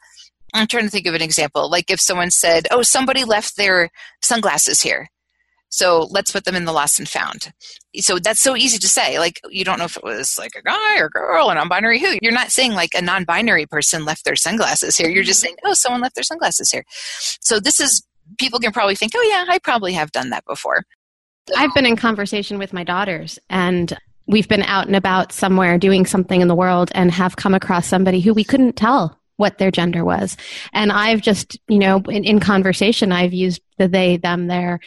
[0.53, 1.71] I'm trying to think of an example.
[1.71, 5.09] Like if someone said, oh, somebody left their sunglasses here.
[5.71, 7.51] So let's put them in the lost and found.
[7.97, 9.19] So that's so easy to say.
[9.19, 12.19] Like you don't know if it was like a guy or girl, a non-binary who.
[12.21, 15.09] You're not saying like a non-binary person left their sunglasses here.
[15.09, 15.47] You're just mm-hmm.
[15.47, 16.85] saying, oh, someone left their sunglasses here.
[17.41, 18.07] So this is
[18.39, 20.85] people can probably think, oh, yeah, I probably have done that before.
[21.57, 26.07] I've been in conversation with my daughters, and we've been out and about somewhere doing
[26.07, 29.71] something in the world and have come across somebody who we couldn't tell what their
[29.71, 30.37] gender was.
[30.73, 34.81] And I've just, you know, in, in conversation, I've used the they, them, their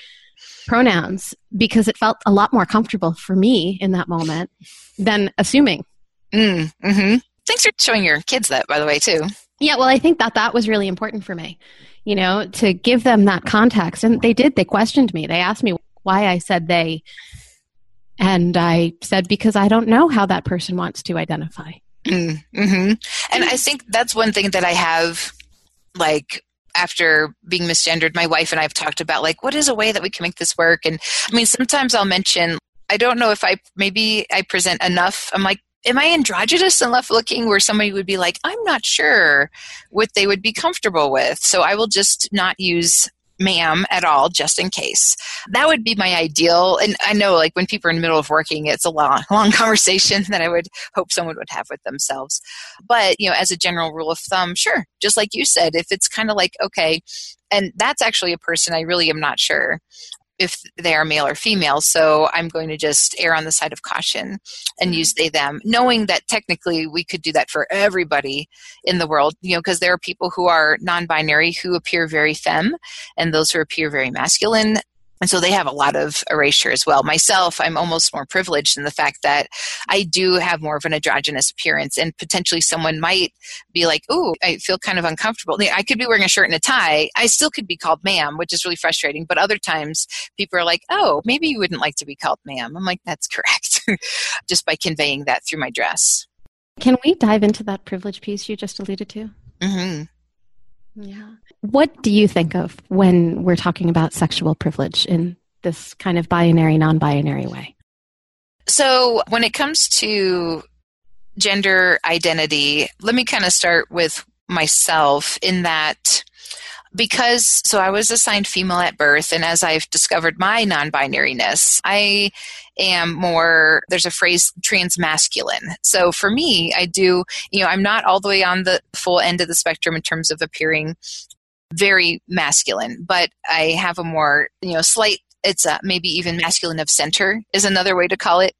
[0.68, 4.50] pronouns because it felt a lot more comfortable for me in that moment
[4.98, 5.86] than assuming.
[6.34, 7.16] Mm, hmm
[7.48, 9.22] Thanks for showing your kids that, by the way, too.
[9.60, 11.60] Yeah, well, I think that that was really important for me
[12.06, 14.04] you know, to give them that context.
[14.04, 14.56] And they did.
[14.56, 15.28] They questioned me.
[15.28, 17.04] They asked me why I said they.
[18.18, 21.72] And I said, because I don't know how that person wants to identify.
[22.08, 22.94] Mm-hmm.
[23.34, 25.32] And I think that's one thing that I have,
[25.96, 26.44] like,
[26.76, 29.92] after being misgendered, my wife and I have talked about, like, what is a way
[29.92, 30.86] that we can make this work?
[30.86, 31.00] And
[31.32, 32.58] I mean, sometimes I'll mention,
[32.90, 35.30] I don't know if I maybe I present enough.
[35.34, 39.50] I'm like, am I androgynous enough looking where somebody would be like, I'm not sure
[39.90, 41.40] what they would be comfortable with.
[41.40, 45.16] So I will just not use ma'am at all just in case.
[45.52, 46.78] That would be my ideal.
[46.78, 49.24] And i know like when people are in the middle of working it's a long
[49.32, 52.42] long conversation that i would hope someone would have with themselves.
[52.88, 55.88] But you know as a general rule of thumb sure just like you said if
[55.92, 57.02] it's kind of like okay
[57.52, 59.80] and that's actually a person i really am not sure
[60.40, 61.82] if they are male or female.
[61.82, 64.40] So I'm going to just err on the side of caution
[64.80, 64.94] and mm-hmm.
[64.94, 68.48] use they them, knowing that technically we could do that for everybody
[68.84, 72.08] in the world, you know, because there are people who are non binary who appear
[72.08, 72.76] very femme
[73.18, 74.78] and those who appear very masculine
[75.22, 77.04] and so they have a lot of erasure as well.
[77.04, 79.48] Myself, I'm almost more privileged in the fact that
[79.88, 83.34] I do have more of an androgynous appearance, and potentially someone might
[83.74, 86.56] be like, "Ooh, I feel kind of uncomfortable." I could be wearing a shirt and
[86.56, 87.10] a tie.
[87.16, 89.26] I still could be called ma'am, which is really frustrating.
[89.26, 92.76] But other times, people are like, "Oh, maybe you wouldn't like to be called ma'am."
[92.76, 93.82] I'm like, "That's correct,"
[94.50, 96.28] just by conveying that through my dress.
[96.80, 99.30] Can we dive into that privilege piece you just alluded to?
[99.62, 100.04] Mm-hmm.
[101.02, 101.30] Yeah.
[101.72, 106.30] What do you think of when we're talking about sexual privilege in this kind of
[106.30, 107.76] binary, non binary way?
[108.68, 110.64] So, when it comes to
[111.38, 116.24] gender identity, let me kind of start with myself in that
[116.96, 121.82] because so I was assigned female at birth, and as I've discovered my non binariness,
[121.84, 122.32] I
[122.78, 125.76] am more, there's a phrase, trans masculine.
[125.82, 129.20] So for me, I do, you know, I'm not all the way on the full
[129.20, 130.96] end of the spectrum in terms of appearing
[131.76, 136.80] very masculine, but I have a more, you know, slight, it's a, maybe even masculine
[136.80, 138.54] of center is another way to call it.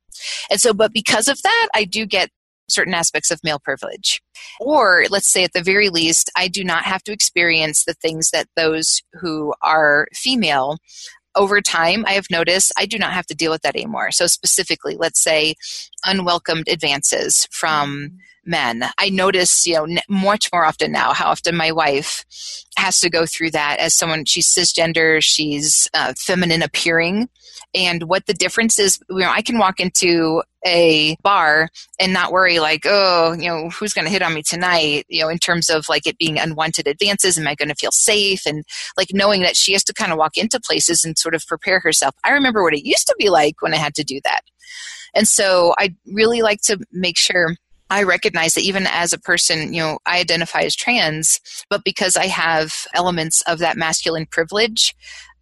[0.50, 2.30] And so, but because of that, I do get
[2.70, 4.22] certain aspects of male privilege.
[4.60, 8.32] Or let's say at the very least, I do not have to experience the things
[8.32, 10.78] that those who are female
[11.36, 14.12] over time, I have noticed I do not have to deal with that anymore.
[14.12, 15.56] So, specifically, let's say
[16.06, 18.86] unwelcomed advances from men.
[18.98, 22.24] I notice, you know, much more often now how often my wife
[22.78, 27.30] has to go through that as someone, she's cisgender, she's uh, feminine appearing
[27.76, 32.32] and what the difference is you know i can walk into a bar and not
[32.32, 35.06] worry like oh you know who's going to hit on me tonight?
[35.08, 37.92] You know in terms of like it being unwanted advances am i going to feel
[37.92, 38.46] safe?
[38.46, 38.66] And
[38.98, 41.80] like knowing that she has to kind of walk into places and sort of prepare
[41.80, 42.16] herself.
[42.24, 44.42] I remember what it used to be like when i had to do that.
[45.14, 47.56] And so i really like to make sure
[47.88, 52.18] I recognize that even as a person, you know, I identify as trans, but because
[52.18, 54.96] I have elements of that masculine privilege,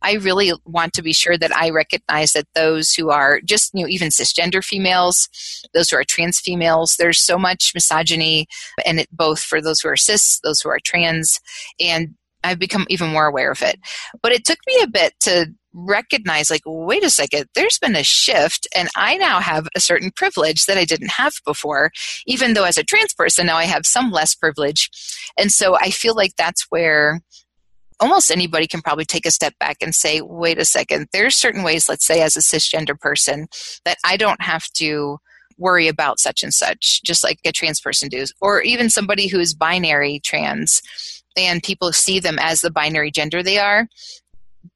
[0.04, 3.84] I really want to be sure that I recognize that those who are just, you
[3.84, 5.30] know, even cisgender females,
[5.74, 8.48] those who are trans females, there's so much misogyny,
[8.86, 11.39] and it both for those who are cis, those who are trans,
[11.80, 13.80] and I've become even more aware of it.
[14.22, 18.04] But it took me a bit to recognize like wait a second there's been a
[18.04, 21.89] shift and i now have a certain privilege that i didn't have before
[22.28, 24.89] even though as a trans person now i have some less privilege
[25.36, 27.22] and so i feel like that's where
[28.04, 31.63] almost anybody can probably take a step back and say, wait a second, there's certain
[31.63, 33.48] ways, let's say, as a cisgender person,
[33.86, 35.20] that I don't have to
[35.58, 39.39] worry about such and such, just like a trans person does, or even somebody who
[39.39, 40.82] is binary trans
[41.38, 43.88] and people see them as the binary gender they are.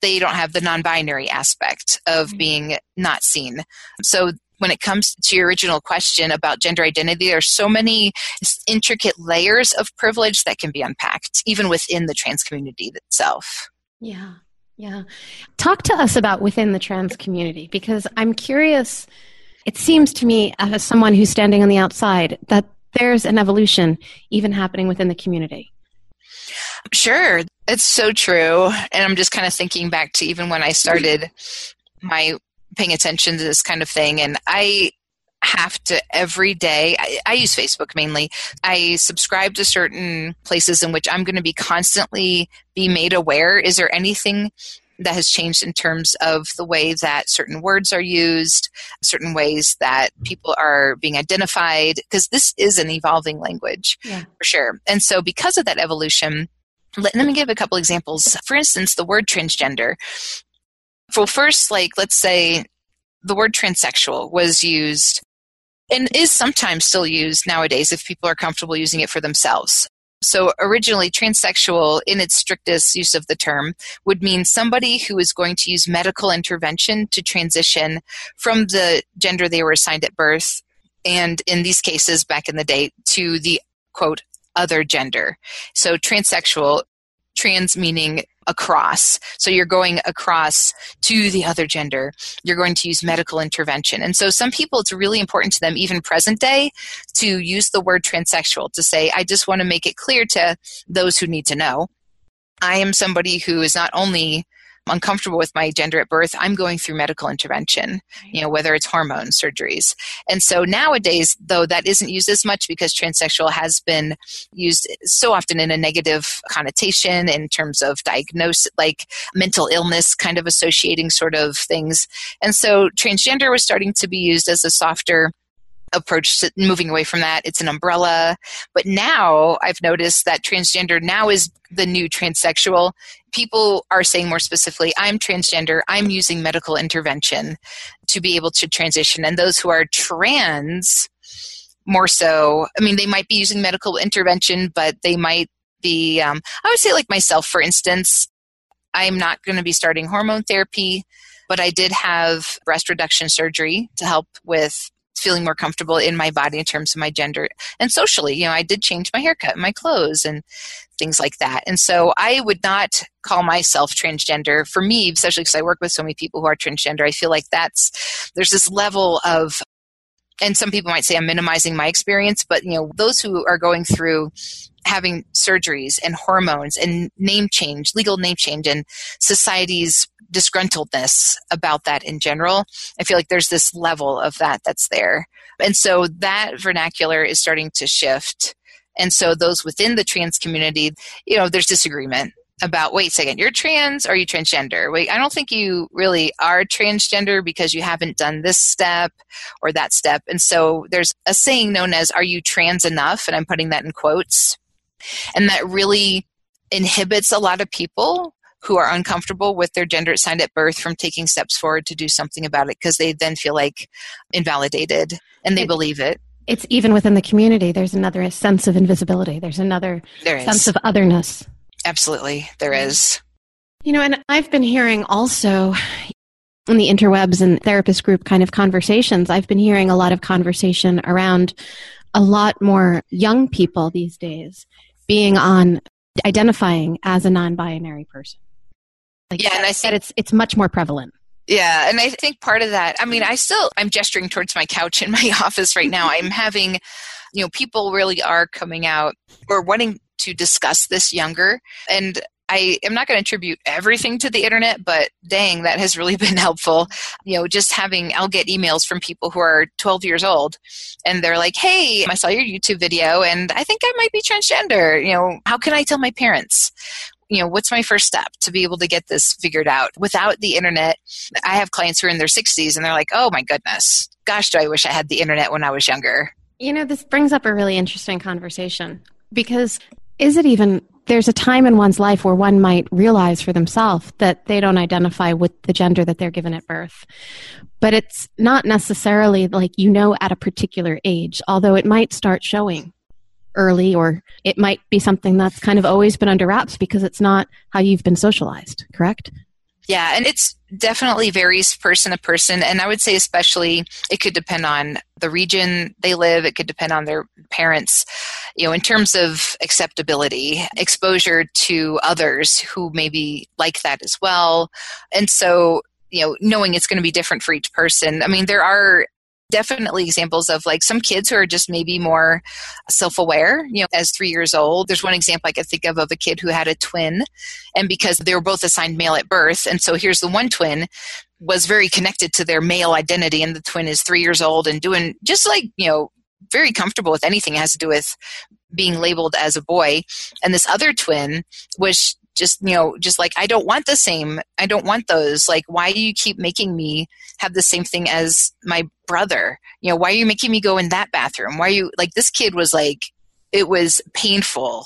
[0.02, 2.38] They don't have the non binary aspect of mm-hmm.
[2.38, 3.64] being not seen.
[4.04, 8.12] So when it comes to your original question about gender identity, there are so many
[8.68, 13.70] intricate layers of privilege that can be unpacked, even within the trans community itself.
[14.00, 14.34] Yeah,
[14.78, 15.04] yeah.
[15.58, 19.08] Talk to us about within the trans community because I'm curious.
[19.66, 23.98] It seems to me, as someone who's standing on the outside, that there's an evolution
[24.30, 25.72] even happening within the community.
[26.94, 28.72] Sure, it's so true.
[28.92, 31.30] And I'm just kind of thinking back to even when I started
[32.02, 32.38] my
[32.78, 34.22] paying attention to this kind of thing.
[34.22, 34.92] And I
[35.44, 38.30] have to every day I, I, use facebook mainly.
[38.64, 43.58] I subscribe to certain places in which i'm going to be constantly be made aware.
[43.58, 44.52] Is there anything
[45.00, 48.70] that has changed in terms of the way that certain words are used
[49.04, 51.98] certain ways that people are being identified?
[51.98, 54.22] Because this is an evolving language yeah.
[54.22, 54.82] for sure.
[54.88, 56.50] And so because of that evolution
[56.98, 58.36] let, let me give a couple examples.
[58.46, 59.96] For instance the word transgender
[61.16, 62.66] well, first, like, let's say
[63.24, 65.22] the word transsexual was used
[65.92, 69.88] and is sometimes still used nowadays if people are comfortable using it for themselves.
[70.22, 75.32] So, originally, transsexual, in its strictest use of the term, would mean somebody who is
[75.32, 78.00] going to use medical intervention to transition
[78.36, 80.64] from the gender they were assigned at birth,
[81.06, 83.62] and in these cases, back in the day, to the
[83.94, 84.24] quote,
[84.56, 85.38] other gender.
[85.76, 86.84] So, transsexual,
[87.38, 89.20] trans meaning across.
[89.38, 92.14] So you're going across to the other gender.
[92.44, 94.02] You're going to use medical intervention.
[94.02, 96.72] And so some people, it's really important to them, even present day,
[97.16, 100.56] to use the word transsexual to say, I just want to make it clear to
[100.88, 101.88] those who need to know.
[102.62, 104.46] I am somebody who is not only
[104.90, 108.86] uncomfortable with my gender at birth, I'm going through medical intervention, you know, whether it's
[108.86, 109.96] hormone surgeries.
[110.30, 114.16] And so nowadays, though that isn't used as much because transsexual has been
[114.52, 120.38] used so often in a negative connotation in terms of diagnosis, like mental illness kind
[120.38, 122.08] of associating sort of things.
[122.42, 125.32] And so transgender was starting to be used as a softer
[125.94, 127.42] approach to moving away from that.
[127.46, 128.38] It's an umbrella.
[128.74, 132.92] But now I've noticed that transgender now is the new transsexual.
[133.34, 137.58] People are saying more specifically, I'm transgender, I'm using medical intervention
[138.08, 139.26] to be able to transition.
[139.26, 141.10] And those who are trans,
[141.88, 145.50] more so, I mean, they might be using medical intervention, but they might
[145.82, 148.28] be, um, I would say, like myself, for instance,
[148.94, 151.06] I'm not going to be starting hormone therapy,
[151.48, 156.32] but I did have breast reduction surgery to help with feeling more comfortable in my
[156.32, 157.48] body in terms of my gender.
[157.80, 160.44] And socially you know i did change my haircut and my clothes and
[161.00, 161.64] things like that.
[161.68, 165.92] And so i would not call myself transgender for me especially because i work with
[165.92, 167.02] so many people who are transgender.
[167.02, 169.62] I feel like that's there's this level of
[170.42, 173.58] and some people might say I'm minimizing my experience, but you know, those who are
[173.58, 174.32] going through
[174.86, 178.86] having surgeries and hormones and name change, legal name change, and
[179.20, 182.66] society's disgruntledness about that in general,
[183.00, 185.28] I feel like there's this level of that that's there.
[185.60, 188.56] And so that vernacular is starting to shift.
[188.98, 190.92] And so those within the trans community,
[191.26, 194.92] you know, there's disagreement about wait a second you're trans or are you transgender?
[194.92, 199.12] Wait i don't think you really are transgender because you haven't done this step
[199.62, 200.24] or that step.
[200.28, 203.28] And so there's a saying known as are you trans enough?
[203.28, 204.58] And i'm putting that in quotes.
[205.36, 206.26] And that really
[206.72, 208.34] inhibits a lot of people
[208.64, 212.10] who are uncomfortable with their gender assigned at birth from taking steps forward to do
[212.10, 213.88] something about it because they then feel like
[214.34, 215.14] invalidated
[215.46, 216.20] and they it, believe it.
[216.48, 219.40] It's even within the community there's another sense of invisibility.
[219.40, 221.46] There's another there sense of otherness
[221.88, 223.22] Absolutely, there is.
[223.82, 225.74] You know, and I've been hearing also
[226.68, 230.20] in the interwebs and therapist group kind of conversations, I've been hearing a lot of
[230.20, 231.54] conversation around
[232.14, 234.66] a lot more young people these days
[235.08, 235.80] being on
[236.26, 238.42] identifying as a non-binary person.
[239.32, 241.14] Like yeah, and I said it's it's much more prevalent.
[241.48, 244.66] Yeah, and I think part of that, I mean, I still I'm gesturing towards my
[244.66, 246.10] couch in my office right now.
[246.10, 246.80] I'm having,
[247.34, 249.16] you know, people really are coming out
[249.48, 251.60] or wanting to discuss this younger.
[251.90, 255.98] And I am not going to attribute everything to the internet, but dang, that has
[255.98, 256.88] really been helpful.
[257.26, 260.58] You know, just having, I'll get emails from people who are 12 years old
[261.06, 264.22] and they're like, hey, I saw your YouTube video and I think I might be
[264.22, 265.06] transgender.
[265.06, 266.72] You know, how can I tell my parents?
[267.30, 269.90] You know, what's my first step to be able to get this figured out?
[269.98, 270.98] Without the internet,
[271.44, 274.52] I have clients who are in their 60s and they're like, oh my goodness, gosh,
[274.52, 276.32] do I wish I had the internet when I was younger.
[276.60, 279.02] You know, this brings up a really interesting conversation
[279.34, 279.80] because
[280.20, 284.12] is it even there's a time in one's life where one might realize for themselves
[284.18, 287.06] that they don't identify with the gender that they're given at birth.
[287.80, 292.44] But it's not necessarily like you know at a particular age, although it might start
[292.44, 292.92] showing
[293.56, 297.22] early or it might be something that's kind of always been under wraps because it's
[297.22, 299.32] not how you've been socialized, correct?
[299.88, 302.62] Yeah, and it's definitely varies person to person.
[302.62, 306.68] And I would say, especially, it could depend on the region they live, it could
[306.68, 308.06] depend on their parents.
[308.56, 314.70] You know, in terms of acceptability, exposure to others who maybe like that as well.
[315.14, 318.24] And so, you know, knowing it's going to be different for each person.
[318.24, 319.08] I mean, there are
[319.50, 322.42] definitely examples of like some kids who are just maybe more
[322.90, 324.88] self-aware you know as three years old.
[324.88, 327.24] There's one example i can think of of a kid who had a twin
[327.76, 330.88] and because they were both assigned male at birth and so here's the one twin
[331.40, 334.82] was very connected to their male identity and the twin is three years old and
[334.82, 336.12] doing just like you know
[336.52, 338.16] very comfortable with anything has to do with
[338.74, 340.02] being labeled as a boy.
[340.44, 341.44] And this other twin
[341.78, 345.48] was just you know just like i don't want the same i don't want those.
[345.48, 347.08] Like why do you keep making me
[347.40, 349.60] have the same thing as my brother?
[349.82, 351.58] You know why are you making me go in that bathroom?
[351.58, 353.00] Why are you like this kid was like
[353.52, 354.86] it was painful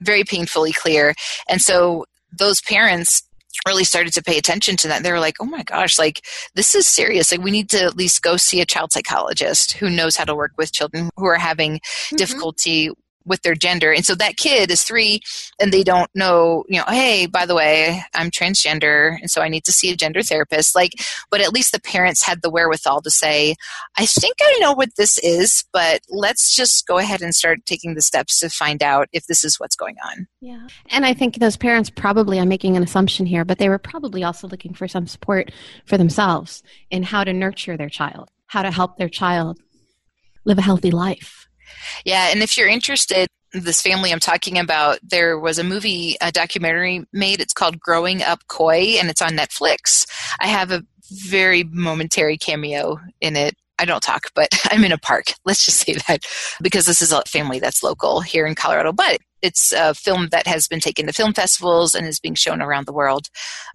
[0.00, 1.14] very painfully clear.
[1.48, 2.04] And so
[2.36, 3.22] those parents
[3.66, 5.02] really started to pay attention to that.
[5.02, 7.30] They were like oh my gosh like this is serious.
[7.30, 10.34] Like we need to at least go see a child psychologist who knows how to
[10.34, 12.16] work with children who are having mm-hmm.
[12.16, 12.90] difficulty
[13.24, 13.92] with their gender.
[13.92, 15.20] And so that kid is three
[15.60, 19.48] and they don't know, you know, hey, by the way, I'm transgender and so I
[19.48, 20.74] need to see a gender therapist.
[20.74, 20.92] Like,
[21.30, 23.54] but at least the parents had the wherewithal to say,
[23.96, 27.94] I think I know what this is, but let's just go ahead and start taking
[27.94, 30.26] the steps to find out if this is what's going on.
[30.40, 30.66] Yeah.
[30.90, 34.24] And I think those parents probably, I'm making an assumption here, but they were probably
[34.24, 35.50] also looking for some support
[35.86, 39.58] for themselves in how to nurture their child, how to help their child
[40.44, 41.43] live a healthy life.
[42.04, 46.32] Yeah, and if you're interested, this family I'm talking about, there was a movie, a
[46.32, 47.40] documentary made.
[47.40, 50.06] It's called Growing Up Coy, and it's on Netflix.
[50.40, 53.54] I have a very momentary cameo in it.
[53.78, 55.26] I don't talk, but I'm in a park.
[55.44, 56.24] Let's just say that
[56.62, 58.92] because this is a family that's local here in Colorado.
[58.92, 62.62] But it's a film that has been taken to film festivals and is being shown
[62.62, 63.28] around the world.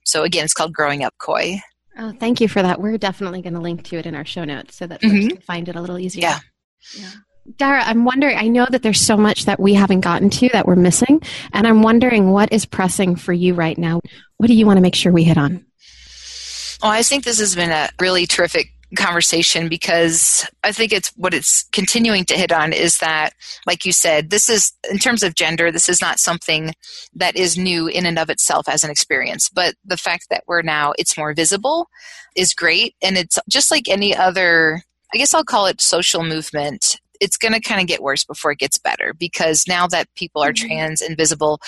[0.04, 1.62] So again, it's called Growing Up Coy.
[1.98, 2.82] Oh, thank you for that.
[2.82, 5.28] We're definitely going to link to it in our show notes so that folks mm-hmm.
[5.28, 6.22] can find it a little easier.
[6.22, 6.40] Yeah.
[6.98, 7.12] Yeah.
[7.58, 10.68] Dara, I'm wondering, I know that there's so much that we haven't gotten to that
[10.68, 11.22] we're missing,
[11.54, 14.02] and I'm wondering what is pressing for you right now?
[14.38, 15.66] What do you want to make sure we hit on?
[16.82, 21.34] Well, I think this has been a really terrific conversation because I think it's what
[21.34, 23.34] it's continuing to hit on is that,
[23.68, 26.74] like you said, this is, in terms of gender, this is not something
[27.14, 29.50] that is new in and of itself as an experience.
[29.50, 31.88] But the fact that we're now, it's more visible
[32.36, 32.96] is great.
[33.02, 34.82] And it's just like any other,
[35.14, 38.52] I guess I'll call it social movement it's going to kind of get worse before
[38.52, 40.68] it gets better because now that people are mm-hmm.
[40.68, 41.60] trans and visible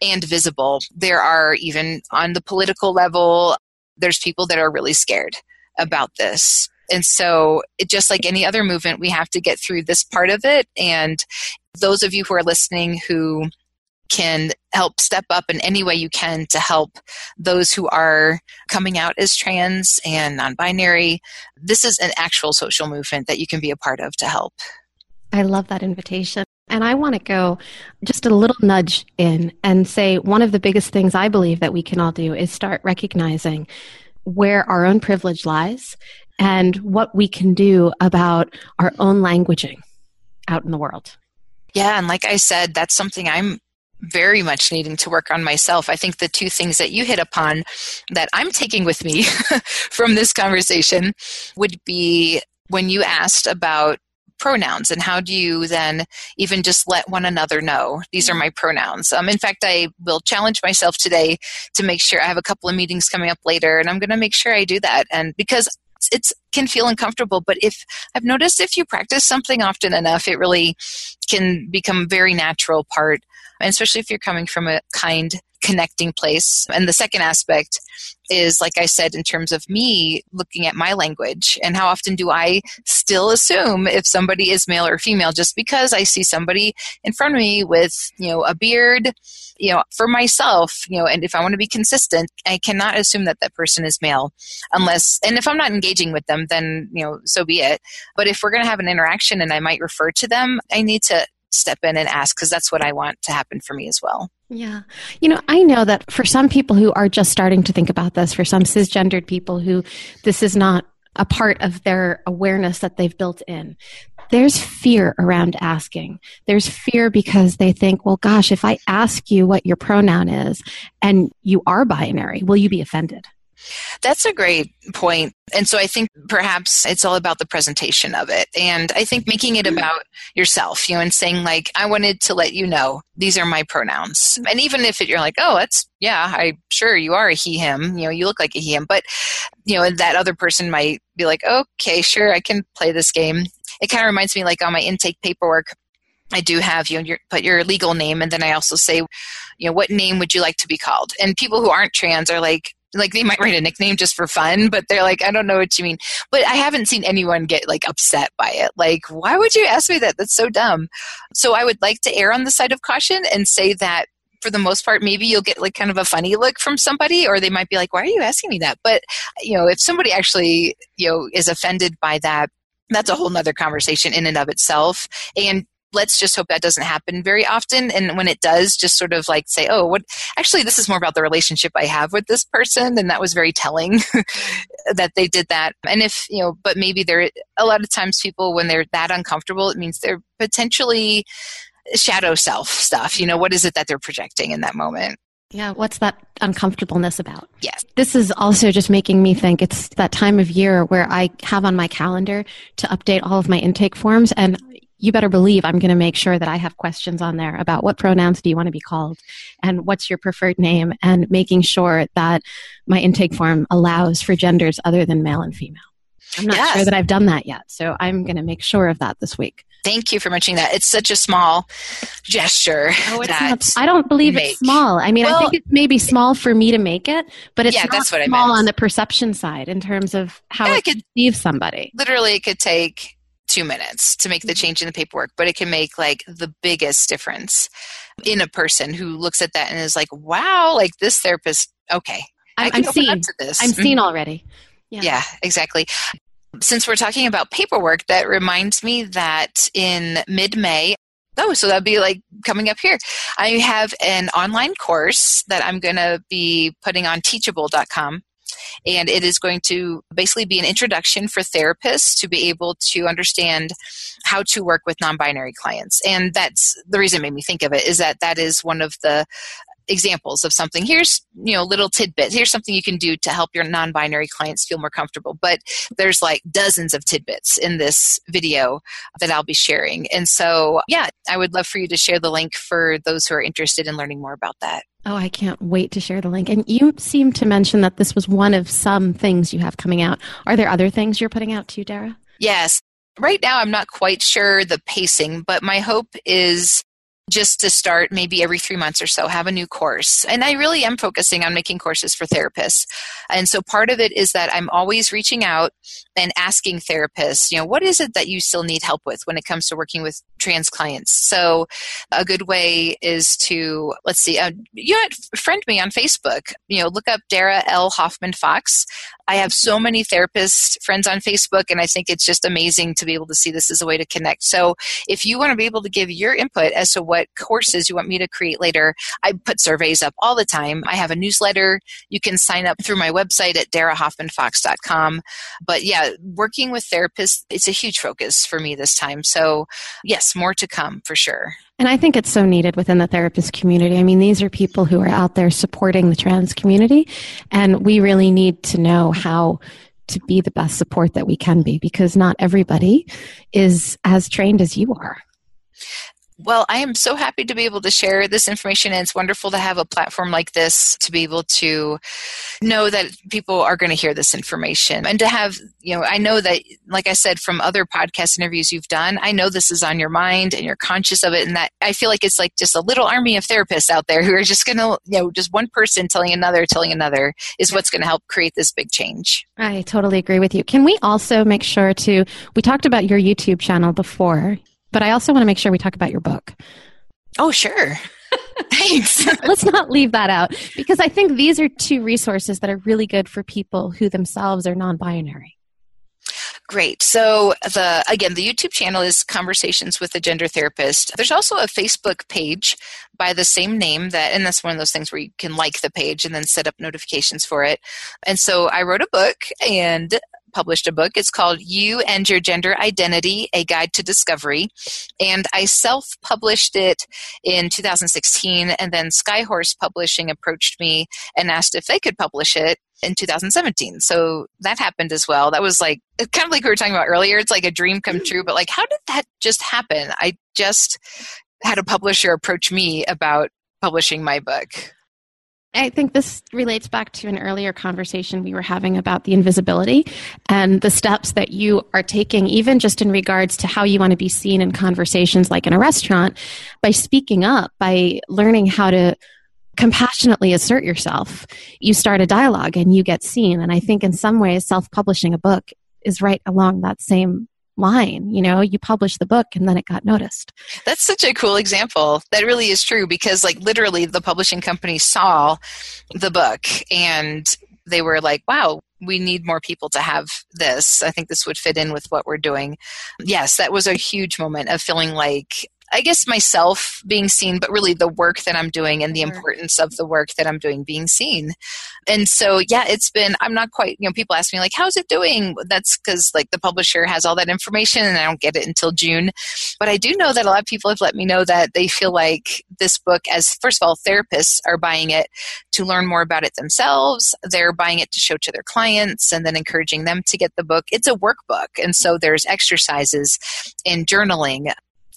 [0.00, 3.56] and visible, there are even on the political level,
[3.96, 5.36] there's people that are really scared
[5.78, 6.68] about this.
[6.90, 10.30] And so, it, just like any other movement, we have to get through this part
[10.30, 10.68] of it.
[10.76, 11.18] And
[11.80, 13.48] those of you who are listening who
[14.08, 16.98] can help step up in any way you can to help
[17.36, 21.20] those who are coming out as trans and non binary.
[21.56, 24.54] This is an actual social movement that you can be a part of to help.
[25.32, 26.44] I love that invitation.
[26.68, 27.58] And I want to go
[28.04, 31.72] just a little nudge in and say one of the biggest things I believe that
[31.72, 33.68] we can all do is start recognizing
[34.24, 35.96] where our own privilege lies
[36.38, 39.78] and what we can do about our own languaging
[40.48, 41.16] out in the world.
[41.72, 43.58] Yeah, and like I said, that's something I'm
[44.00, 45.88] very much needing to work on myself.
[45.88, 47.64] I think the two things that you hit upon
[48.10, 49.22] that I'm taking with me
[49.64, 51.12] from this conversation
[51.56, 53.98] would be when you asked about
[54.38, 56.04] pronouns and how do you then
[56.36, 58.02] even just let one another know?
[58.12, 59.12] These are my pronouns.
[59.12, 61.38] Um, in fact i will challenge myself today
[61.74, 64.10] to make sure i have a couple of meetings coming up later and i'm going
[64.10, 65.04] to make sure i do that.
[65.12, 65.68] And because
[66.12, 67.84] it's, can feel uncomfortable but if
[68.14, 70.74] i've noticed if you practice something often enough it really
[71.28, 73.20] can become a very natural part
[73.60, 75.34] and especially if you're coming from a kind
[75.66, 76.66] connecting place.
[76.72, 77.80] And the second aspect
[78.30, 82.14] is, like I said, in terms of me looking at my language and how often
[82.14, 86.72] do I still assume if somebody is male or female just because I see somebody
[87.02, 89.12] in front of me with, you know, a beard,
[89.58, 92.98] you know, for myself, you know, and if I want to be consistent, I cannot
[92.98, 94.32] assume that that person is male
[94.72, 97.80] unless, and if I'm not engaging with them, then, you know, so be it.
[98.16, 100.82] But if we're going to have an interaction and I might refer to them, I
[100.82, 103.88] need to step in and ask because that's what I want to happen for me
[103.88, 104.30] as well.
[104.48, 104.82] Yeah.
[105.20, 108.14] You know, I know that for some people who are just starting to think about
[108.14, 109.82] this, for some cisgendered people who
[110.24, 110.86] this is not
[111.16, 113.76] a part of their awareness that they've built in,
[114.30, 116.18] there's fear around asking.
[116.46, 120.62] There's fear because they think, well, gosh, if I ask you what your pronoun is
[121.00, 123.24] and you are binary, will you be offended?
[124.02, 125.34] That's a great point.
[125.54, 128.48] And so I think perhaps it's all about the presentation of it.
[128.58, 129.78] And I think making it mm-hmm.
[129.78, 130.02] about
[130.34, 133.62] yourself, you know, and saying, like, I wanted to let you know these are my
[133.68, 134.38] pronouns.
[134.48, 137.58] And even if it, you're like, oh, that's, yeah, I sure you are a he,
[137.58, 138.86] him, you know, you look like a he, him.
[138.88, 139.04] But,
[139.64, 143.46] you know, that other person might be like, okay, sure, I can play this game.
[143.80, 145.66] It kind of reminds me like on my intake paperwork,
[146.32, 148.96] I do have you know, your, put your legal name, and then I also say,
[149.58, 151.12] you know, what name would you like to be called?
[151.22, 154.26] And people who aren't trans are like, like they might write a nickname just for
[154.26, 155.98] fun, but they're like, I don't know what you mean.
[156.30, 158.70] But I haven't seen anyone get like upset by it.
[158.76, 160.16] Like, why would you ask me that?
[160.16, 160.88] That's so dumb.
[161.34, 164.06] So I would like to err on the side of caution and say that
[164.42, 167.26] for the most part, maybe you'll get like kind of a funny look from somebody,
[167.26, 168.78] or they might be like, why are you asking me that?
[168.84, 169.02] But,
[169.40, 172.50] you know, if somebody actually, you know, is offended by that,
[172.90, 175.08] that's a whole nother conversation in and of itself.
[175.36, 177.90] And let's just hope that doesn't happen very often.
[177.90, 180.02] And when it does, just sort of like say, oh, what
[180.38, 182.98] actually, this is more about the relationship I have with this person.
[182.98, 184.00] And that was very telling
[184.94, 185.74] that they did that.
[185.86, 189.10] And if, you know, but maybe there, a lot of times people, when they're that
[189.10, 191.24] uncomfortable, it means they're potentially
[191.94, 193.18] shadow self stuff.
[193.18, 195.18] You know, what is it that they're projecting in that moment?
[195.50, 197.48] Yeah, what's that uncomfortableness about?
[197.60, 197.84] Yes.
[197.94, 201.64] This is also just making me think it's that time of year where I have
[201.64, 202.44] on my calendar
[202.76, 204.60] to update all of my intake forms and
[204.98, 207.84] you better believe I'm going to make sure that I have questions on there about
[207.84, 209.18] what pronouns do you want to be called
[209.62, 212.42] and what's your preferred name and making sure that
[212.86, 215.82] my intake form allows for genders other than male and female.
[216.38, 216.74] I'm not yes.
[216.74, 219.38] sure that I've done that yet, so I'm going to make sure of that this
[219.38, 219.64] week.
[219.84, 220.74] Thank you for mentioning that.
[220.74, 221.68] It's such a small
[222.24, 222.90] gesture.
[223.10, 224.50] Oh, it's not, I don't believe make.
[224.50, 224.98] it's small.
[224.98, 227.24] I mean, well, I think it's maybe small for me to make it,
[227.54, 230.88] but it's yeah, not small on the perception side in terms of how yeah, it,
[230.88, 231.92] it perceives somebody.
[231.94, 233.15] Literally, it could take
[233.56, 234.66] two minutes to make the mm-hmm.
[234.66, 237.68] change in the paperwork, but it can make like the biggest difference
[238.24, 242.20] in a person who looks at that and is like, wow, like this therapist, okay.
[242.58, 243.22] I'm, I'm seen.
[243.38, 243.62] this.
[243.62, 244.06] I'm seen mm-hmm.
[244.06, 244.44] already.
[244.90, 245.00] Yeah.
[245.02, 245.86] yeah, exactly.
[246.60, 250.94] Since we're talking about paperwork, that reminds me that in mid May,
[251.38, 252.96] Oh, so that'd be like coming up here.
[253.36, 258.22] I have an online course that I'm going to be putting on teachable.com
[258.86, 263.06] and it is going to basically be an introduction for therapists to be able to
[263.06, 263.70] understand
[264.24, 266.00] how to work with non binary clients.
[266.06, 268.80] And that's the reason it made me think of it is that that is one
[268.80, 269.26] of the
[269.88, 273.50] examples of something here's you know little tidbits here's something you can do to help
[273.54, 275.58] your non-binary clients feel more comfortable but
[275.96, 278.80] there's like dozens of tidbits in this video
[279.20, 282.30] that i'll be sharing and so yeah i would love for you to share the
[282.30, 285.92] link for those who are interested in learning more about that Oh, I can't wait
[285.92, 286.48] to share the link.
[286.48, 290.02] And you seem to mention that this was one of some things you have coming
[290.02, 290.18] out.
[290.46, 292.18] Are there other things you're putting out too, Dara?
[292.40, 292.82] Yes.
[293.16, 296.82] Right now, I'm not quite sure the pacing, but my hope is
[297.28, 300.24] just to start maybe every three months or so have a new course.
[300.26, 302.86] And i really am focusing on making courses for therapists.
[303.30, 305.72] And so part of it is that i'm always reaching out
[306.16, 309.36] and asking therapists you know what is it that you still need help with when
[309.36, 311.66] it comes to working with trans clients so
[312.12, 316.80] a good way is to let's see uh, you know friend me on facebook you
[316.80, 318.86] know look up dara l hoffman fox
[319.28, 323.04] I have so many therapist friends on Facebook, and I think it's just amazing to
[323.04, 324.44] be able to see this as a way to connect.
[324.44, 324.76] So,
[325.08, 327.96] if you want to be able to give your input as to what courses you
[327.96, 328.94] want me to create later,
[329.24, 330.84] I put surveys up all the time.
[330.86, 331.80] I have a newsletter.
[332.08, 335.22] You can sign up through my website at darahoffmanfox.com.
[335.66, 339.24] But yeah, working with therapists, it's a huge focus for me this time.
[339.24, 339.66] So,
[340.04, 341.54] yes, more to come for sure.
[341.78, 343.98] And I think it's so needed within the therapist community.
[343.98, 347.08] I mean, these are people who are out there supporting the trans community,
[347.50, 349.60] and we really need to know how
[350.08, 353.06] to be the best support that we can be because not everybody
[353.52, 355.18] is as trained as you are.
[356.38, 359.50] Well, I am so happy to be able to share this information, and it's wonderful
[359.52, 361.98] to have a platform like this to be able to
[362.60, 366.18] know that people are going to hear this information and to have, you know, I
[366.18, 369.82] know that, like I said, from other podcast interviews you've done, I know this is
[369.82, 372.54] on your mind and you're conscious of it, and that I feel like it's like
[372.56, 375.30] just a little army of therapists out there who are just going to, you know,
[375.30, 378.90] just one person telling another, telling another is what's going to help create this big
[378.90, 379.46] change.
[379.56, 380.64] I totally agree with you.
[380.64, 384.58] Can we also make sure to, we talked about your YouTube channel before.
[384.96, 386.54] But I also want to make sure we talk about your book.
[387.38, 387.98] Oh, sure.
[388.72, 389.26] Thanks.
[389.42, 393.06] Let's not leave that out because I think these are two resources that are really
[393.06, 395.58] good for people who themselves are non binary.
[396.66, 397.02] Great.
[397.02, 401.14] So the again, the YouTube channel is Conversations with a Gender Therapist.
[401.14, 402.78] There's also a Facebook page
[403.18, 405.82] by the same name that and that's one of those things where you can like
[405.82, 407.80] the page and then set up notifications for it.
[408.26, 410.18] And so I wrote a book and
[410.56, 411.12] published a book.
[411.16, 414.68] It's called You and Your Gender Identity A Guide to Discovery.
[415.20, 417.06] And I self published it
[417.44, 422.78] in 2016, and then Skyhorse Publishing approached me and asked if they could publish it
[423.02, 424.00] in 2017.
[424.00, 425.50] So that happened as well.
[425.50, 426.00] That was like
[426.32, 427.36] kind of like we were talking about earlier.
[427.36, 430.08] It's like a dream come true, but like, how did that just happen?
[430.18, 430.98] I just
[431.62, 433.50] had a publisher approach me about
[433.82, 434.95] publishing my book.
[435.74, 440.06] I think this relates back to an earlier conversation we were having about the invisibility
[440.48, 444.12] and the steps that you are taking, even just in regards to how you want
[444.12, 446.38] to be seen in conversations like in a restaurant,
[446.80, 449.16] by speaking up, by learning how to
[449.76, 451.46] compassionately assert yourself.
[451.80, 453.60] You start a dialogue and you get seen.
[453.60, 455.70] And I think in some ways, self publishing a book
[456.02, 459.84] is right along that same line you know you published the book and then it
[459.84, 460.52] got noticed.
[460.84, 462.22] That's such a cool example.
[462.30, 465.56] That really is true because like literally the publishing company saw
[466.14, 467.46] the book and
[467.86, 471.02] they were like wow we need more people to have this.
[471.02, 472.78] I think this would fit in with what we're doing.
[473.20, 477.70] Yes that was a huge moment of feeling like I guess myself being seen, but
[477.70, 479.36] really the work that I'm doing and the mm-hmm.
[479.36, 481.52] importance of the work that I'm doing being seen.
[482.08, 484.96] And so, yeah, it's been, I'm not quite, you know, people ask me, like, how's
[484.96, 485.56] it doing?
[485.68, 488.92] That's because, like, the publisher has all that information and I don't get it until
[488.92, 489.30] June.
[489.78, 491.88] But I do know that a lot of people have let me know that they
[491.88, 495.28] feel like this book, as first of all, therapists are buying it
[495.72, 497.34] to learn more about it themselves.
[497.42, 500.64] They're buying it to show to their clients and then encouraging them to get the
[500.64, 500.86] book.
[500.90, 501.68] It's a workbook.
[501.82, 503.38] And so there's exercises
[503.84, 504.72] and journaling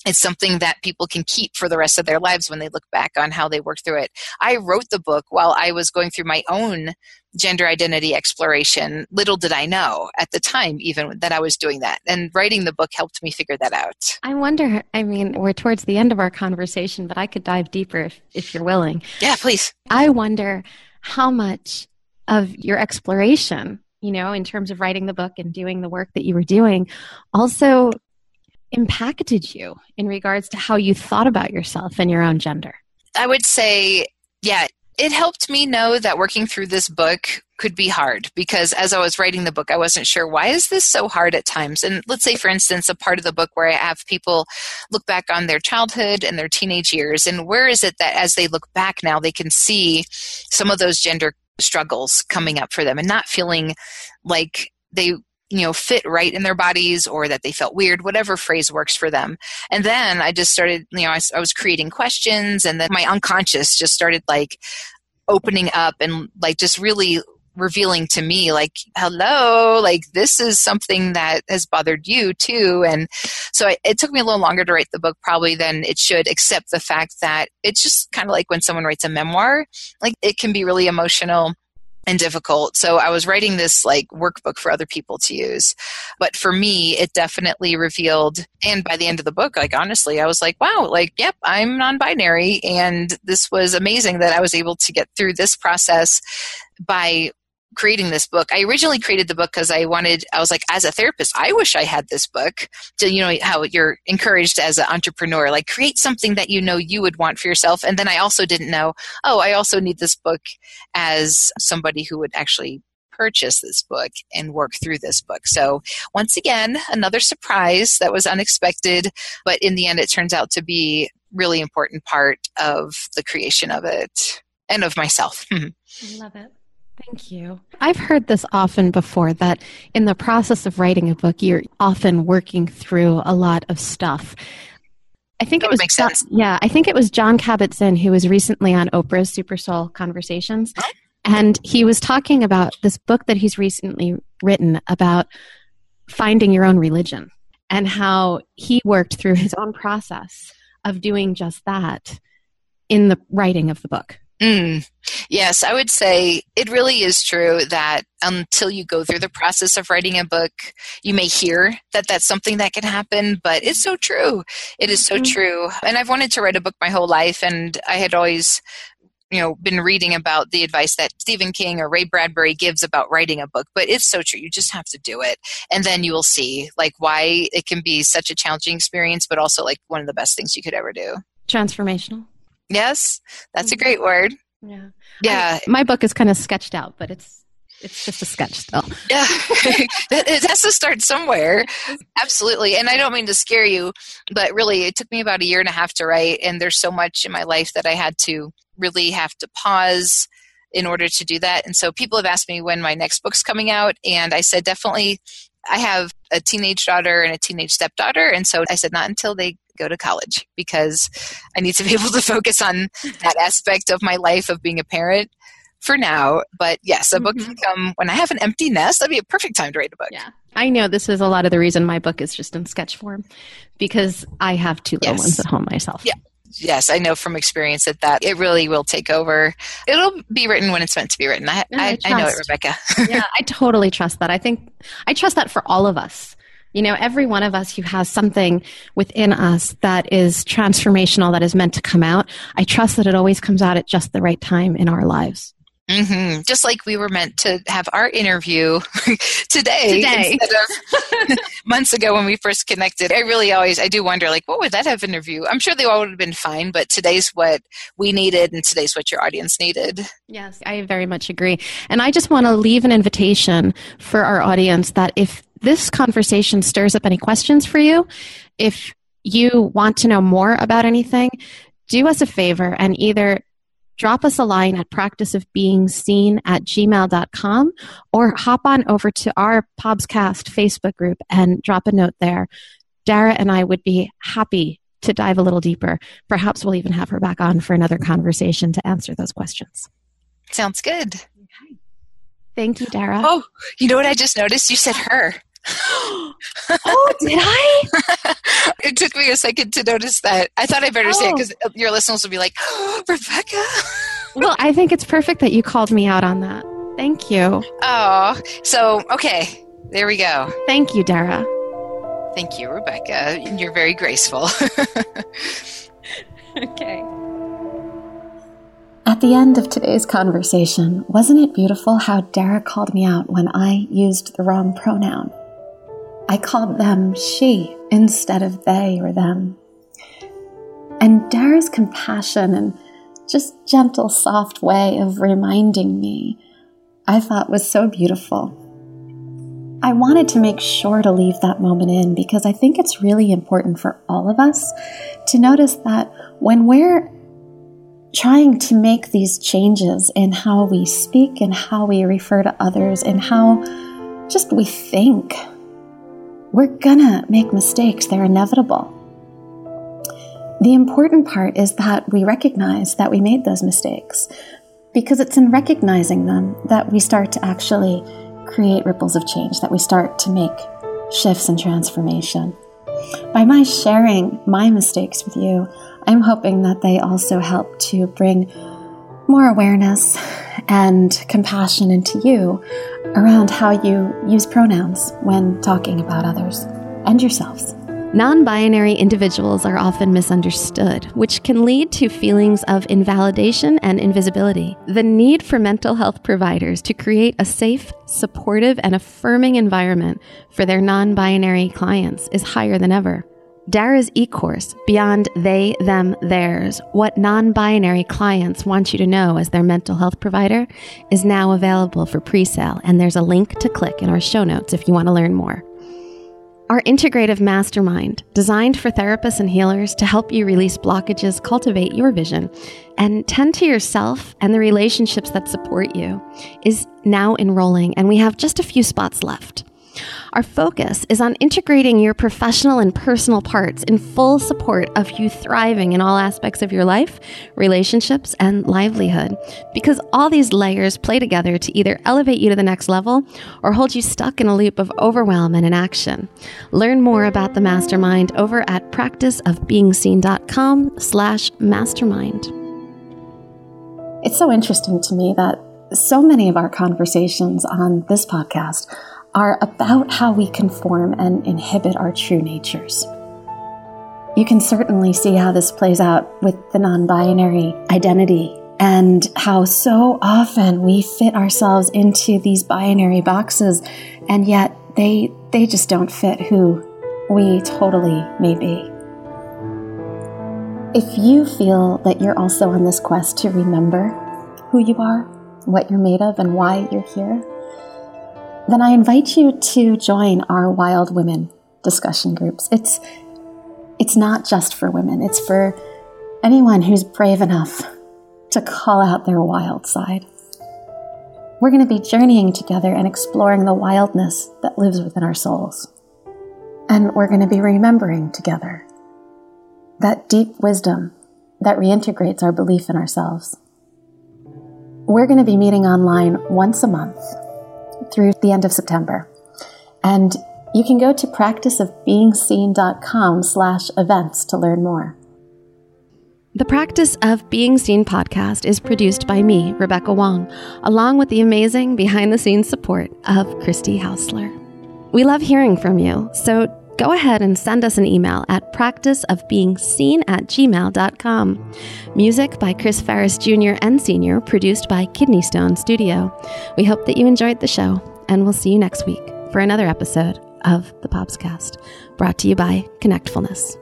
[0.05, 2.85] it's something that people can keep for the rest of their lives when they look
[2.91, 4.11] back on how they worked through it.
[4.41, 6.93] I wrote the book while I was going through my own
[7.37, 9.05] gender identity exploration.
[9.11, 11.99] Little did I know at the time, even that I was doing that.
[12.07, 14.17] And writing the book helped me figure that out.
[14.23, 17.69] I wonder, I mean, we're towards the end of our conversation, but I could dive
[17.69, 19.03] deeper if, if you're willing.
[19.19, 19.73] Yeah, please.
[19.89, 20.63] I wonder
[21.01, 21.87] how much
[22.27, 26.09] of your exploration you know, in terms of writing the book and doing the work
[26.13, 26.87] that you were doing,
[27.33, 27.91] also
[28.71, 32.75] impacted you in regards to how you thought about yourself and your own gender?
[33.17, 34.05] I would say,
[34.41, 34.67] yeah,
[34.97, 38.99] it helped me know that working through this book could be hard because as I
[38.99, 41.83] was writing the book, I wasn't sure why is this so hard at times.
[41.83, 44.45] And let's say, for instance, a part of the book where I have people
[44.91, 48.35] look back on their childhood and their teenage years, and where is it that as
[48.35, 52.83] they look back now, they can see some of those gender struggles coming up for
[52.83, 53.75] them and not feeling
[54.23, 55.13] like they
[55.49, 58.95] you know fit right in their bodies or that they felt weird whatever phrase works
[58.95, 59.37] for them.
[59.71, 63.05] And then i just started you know I, I, was creating questions and then my
[63.05, 64.57] unconscious just started like
[65.27, 67.19] opening up and like just really
[67.59, 72.83] revealing to me like hello like this is something that has bothered you too.
[72.87, 73.07] And
[73.51, 75.97] so I, it took me a little longer to write the book probably than it
[75.97, 79.65] should except the fact that it's just kind of like when someone writes a memoir
[80.01, 81.53] like it can be really emotional
[82.09, 82.75] and difficult.
[82.75, 85.75] So I was writing this like workbook for other people to use.
[86.17, 90.19] But for me, it definitely revealed, and by the end of the book, like honestly,
[90.19, 92.61] I was like, wow, like, yep, I'm non binary.
[92.63, 96.19] And this was amazing that I was able to get through this process
[96.83, 97.31] by
[97.75, 98.49] creating this book.
[98.51, 101.53] I originally created the book because I wanted, I was like, as a therapist, I
[101.53, 102.67] wish I had this book.
[102.99, 106.77] To, you know, how you're encouraged as an entrepreneur, like create something that you know
[106.77, 107.83] you would want for yourself.
[107.83, 108.93] And then I also didn't know,
[109.23, 110.41] oh, I also need this book
[110.95, 115.45] as somebody who would actually purchase this book and work through this book.
[115.45, 115.81] So,
[116.13, 119.09] once again, another surprise that was unexpected,
[119.43, 123.71] but in the end, it turns out to be really important part of the creation
[123.71, 125.45] of it and of myself.
[125.51, 125.73] I
[126.17, 126.51] love it.
[127.09, 127.59] Thank you.
[127.81, 129.63] I've heard this often before that
[129.95, 134.35] in the process of writing a book, you're often working through a lot of stuff.
[135.39, 136.23] I think that it was sense.
[136.29, 140.71] yeah, I think it was Jon Kabat-Zinn who was recently on Oprah's Super Soul Conversations,
[140.77, 140.83] oh.
[141.25, 145.27] and he was talking about this book that he's recently written about
[146.09, 147.31] finding your own religion
[147.71, 150.53] and how he worked through his own process
[150.85, 152.19] of doing just that
[152.87, 154.19] in the writing of the book.
[154.41, 154.89] Mm.
[155.29, 159.75] Yes, I would say it really is true that until you go through the process
[159.75, 160.51] of writing a book,
[161.03, 164.43] you may hear that that's something that can happen, but it's so true.
[164.79, 165.23] It is so mm-hmm.
[165.23, 165.69] true.
[165.85, 168.61] And I've wanted to write a book my whole life, and I had always
[169.31, 173.11] you know been reading about the advice that Stephen King or Ray Bradbury gives about
[173.11, 175.37] writing a book but it's so true you just have to do it
[175.71, 179.37] and then you will see like why it can be such a challenging experience but
[179.37, 181.17] also like one of the best things you could ever do
[181.47, 182.25] transformational
[182.69, 183.21] Yes,
[183.53, 183.83] that's a mm-hmm.
[183.83, 184.33] great word.
[184.61, 184.89] Yeah.
[185.21, 185.59] Yeah.
[185.61, 187.39] I, my book is kind of sketched out, but it's
[187.81, 188.83] it's just a sketch still.
[189.09, 189.25] Yeah.
[190.11, 191.65] it has to start somewhere.
[192.21, 192.75] Absolutely.
[192.75, 193.93] And I don't mean to scare you,
[194.33, 196.77] but really it took me about a year and a half to write and there's
[196.77, 200.27] so much in my life that I had to really have to pause
[200.71, 201.65] in order to do that.
[201.65, 204.63] And so people have asked me when my next book's coming out and I said
[204.63, 205.19] definitely
[205.69, 209.35] I have a teenage daughter and a teenage stepdaughter and so I said not until
[209.35, 211.09] they go to college because
[211.57, 212.89] I need to be able to focus on
[213.23, 215.31] that aspect of my life of being a parent
[215.79, 216.43] for now.
[216.57, 217.23] But yes, a mm-hmm.
[217.23, 218.99] book can come when I have an empty nest.
[218.99, 220.09] That'd be a perfect time to write a book.
[220.11, 220.29] Yeah.
[220.55, 222.97] I know this is a lot of the reason my book is just in sketch
[222.97, 223.23] form
[223.77, 225.19] because I have two little yes.
[225.19, 226.03] ones at home myself.
[226.05, 226.13] Yeah.
[226.53, 229.53] Yes, I know from experience that, that it really will take over.
[229.87, 231.47] It'll be written when it's meant to be written.
[231.47, 232.75] I, I, I, I know it, Rebecca.
[233.07, 234.31] yeah, I totally trust that.
[234.31, 234.71] I think
[235.05, 236.35] I trust that for all of us.
[236.73, 238.61] You know, every one of us who has something
[238.95, 243.15] within us that is transformational, that is meant to come out, I trust that it
[243.15, 245.53] always comes out at just the right time in our lives.
[245.89, 246.41] Mm-hmm.
[246.45, 248.79] Just like we were meant to have our interview
[249.49, 250.37] today, today.
[250.39, 250.49] instead
[251.31, 253.11] of months ago when we first connected.
[253.11, 255.45] I really always, I do wonder, like, what would that have interview?
[255.47, 257.61] I'm sure they all would have been fine, but today's what
[257.97, 260.01] we needed, and today's what your audience needed.
[260.27, 261.59] Yes, I very much agree.
[261.89, 266.61] And I just want to leave an invitation for our audience that if this conversation
[266.61, 268.07] stirs up any questions for you,
[268.57, 268.93] if
[269.23, 271.29] you want to know more about anything,
[271.87, 273.41] do us a favor and either
[273.97, 277.71] drop us a line at practiceofbeingseen at gmail.com
[278.13, 282.47] or hop on over to our Pobscast Facebook group and drop a note there.
[283.05, 285.99] Dara and I would be happy to dive a little deeper.
[286.27, 289.89] Perhaps we'll even have her back on for another conversation to answer those questions.
[290.51, 291.15] Sounds good.
[292.55, 293.21] Thank you, Dara.
[293.23, 293.43] Oh,
[293.79, 294.69] you know what I just noticed?
[294.69, 295.35] You said her.
[295.67, 297.83] oh, did I?
[298.83, 300.49] it took me a second to notice that.
[300.57, 301.13] I thought I better oh.
[301.13, 301.35] say it oh.
[301.35, 303.63] because uh, your listeners will be like, oh, Rebecca.
[304.35, 306.65] well, I think it's perfect that you called me out on that.
[306.97, 307.63] Thank you.
[307.81, 309.65] Oh, so, okay.
[309.91, 310.51] There we go.
[310.67, 311.45] Thank you, Dara.
[312.35, 313.39] Thank you, Rebecca.
[313.57, 314.43] You're very graceful.
[316.57, 317.03] okay.
[319.05, 323.47] At the end of today's conversation, wasn't it beautiful how Dara called me out when
[323.47, 325.33] I used the wrong pronoun?
[326.29, 329.57] I called them she instead of they or them.
[331.01, 332.77] And Dara's compassion and
[333.27, 336.37] just gentle, soft way of reminding me,
[337.07, 338.55] I thought was so beautiful.
[339.81, 343.31] I wanted to make sure to leave that moment in because I think it's really
[343.31, 344.71] important for all of us
[345.29, 347.09] to notice that when we're
[348.13, 353.01] trying to make these changes in how we speak and how we refer to others
[353.01, 355.33] and how just we think,
[356.51, 358.95] we're gonna make mistakes, they're inevitable.
[360.61, 364.27] The important part is that we recognize that we made those mistakes
[364.93, 368.03] because it's in recognizing them that we start to actually
[368.47, 370.51] create ripples of change, that we start to make
[371.11, 372.55] shifts and transformation.
[373.33, 375.67] By my sharing my mistakes with you,
[376.07, 378.51] I'm hoping that they also help to bring
[379.27, 380.17] more awareness
[380.69, 382.63] and compassion into you
[383.15, 386.65] around how you use pronouns when talking about others
[387.05, 387.73] and yourselves.
[388.11, 394.75] Non binary individuals are often misunderstood, which can lead to feelings of invalidation and invisibility.
[394.87, 400.65] The need for mental health providers to create a safe, supportive, and affirming environment for
[400.65, 403.28] their non binary clients is higher than ever.
[403.69, 409.37] Dara's e course, Beyond They, Them, Theirs, what non binary clients want you to know
[409.37, 410.65] as their mental health provider,
[411.11, 414.43] is now available for pre sale, and there's a link to click in our show
[414.43, 415.63] notes if you want to learn more.
[416.69, 422.11] Our integrative mastermind, designed for therapists and healers to help you release blockages, cultivate your
[422.11, 422.49] vision,
[422.97, 426.21] and tend to yourself and the relationships that support you,
[426.63, 429.68] is now enrolling, and we have just a few spots left.
[430.33, 435.29] Our focus is on integrating your professional and personal parts in full support of you
[435.29, 437.19] thriving in all aspects of your life,
[437.55, 439.35] relationships, and livelihood.
[439.73, 443.23] Because all these layers play together to either elevate you to the next level
[443.63, 446.29] or hold you stuck in a loop of overwhelm and inaction.
[446.71, 452.51] Learn more about the mastermind over at practiceofbeingseen.com slash mastermind.
[454.21, 455.59] It's so interesting to me that
[455.93, 458.93] so many of our conversations on this podcast
[459.35, 463.05] are about how we conform and inhibit our true natures.
[464.35, 469.65] You can certainly see how this plays out with the non binary identity and how
[469.65, 473.81] so often we fit ourselves into these binary boxes
[474.29, 476.85] and yet they they just don't fit who
[477.29, 478.89] we totally may be.
[480.97, 484.09] If you feel that you're also on this quest to remember
[484.71, 485.23] who you are,
[485.65, 487.43] what you're made of and why you're here,
[488.71, 491.49] then I invite you to join our Wild Women
[491.83, 492.67] discussion groups.
[492.71, 492.99] It's
[493.99, 495.21] it's not just for women.
[495.21, 495.77] It's for
[496.43, 497.81] anyone who's brave enough
[498.51, 500.25] to call out their wild side.
[501.61, 505.91] We're going to be journeying together and exploring the wildness that lives within our souls.
[506.87, 508.87] And we're going to be remembering together
[509.99, 511.13] that deep wisdom
[511.59, 513.57] that reintegrates our belief in ourselves.
[514.45, 517.19] We're going to be meeting online once a month
[518.11, 519.29] through the end of September.
[520.03, 520.35] And
[520.73, 525.15] you can go to practiceofbeingseen.com slash events to learn more.
[526.55, 530.51] The Practice of Being Seen podcast is produced by me, Rebecca Wong,
[530.83, 534.49] along with the amazing behind the scenes support of Christy Hausler.
[535.11, 536.67] We love hearing from you, so
[536.99, 541.73] go ahead and send us an email at practiceofbeingseen at gmail.com.
[542.15, 543.75] Music by Chris Ferris Jr.
[543.81, 546.31] and Sr., produced by Kidney Stone Studio.
[546.77, 549.87] We hope that you enjoyed the show, and we'll see you next week for another
[549.87, 551.77] episode of the Popscast,
[552.17, 553.77] brought to you by Connectfulness.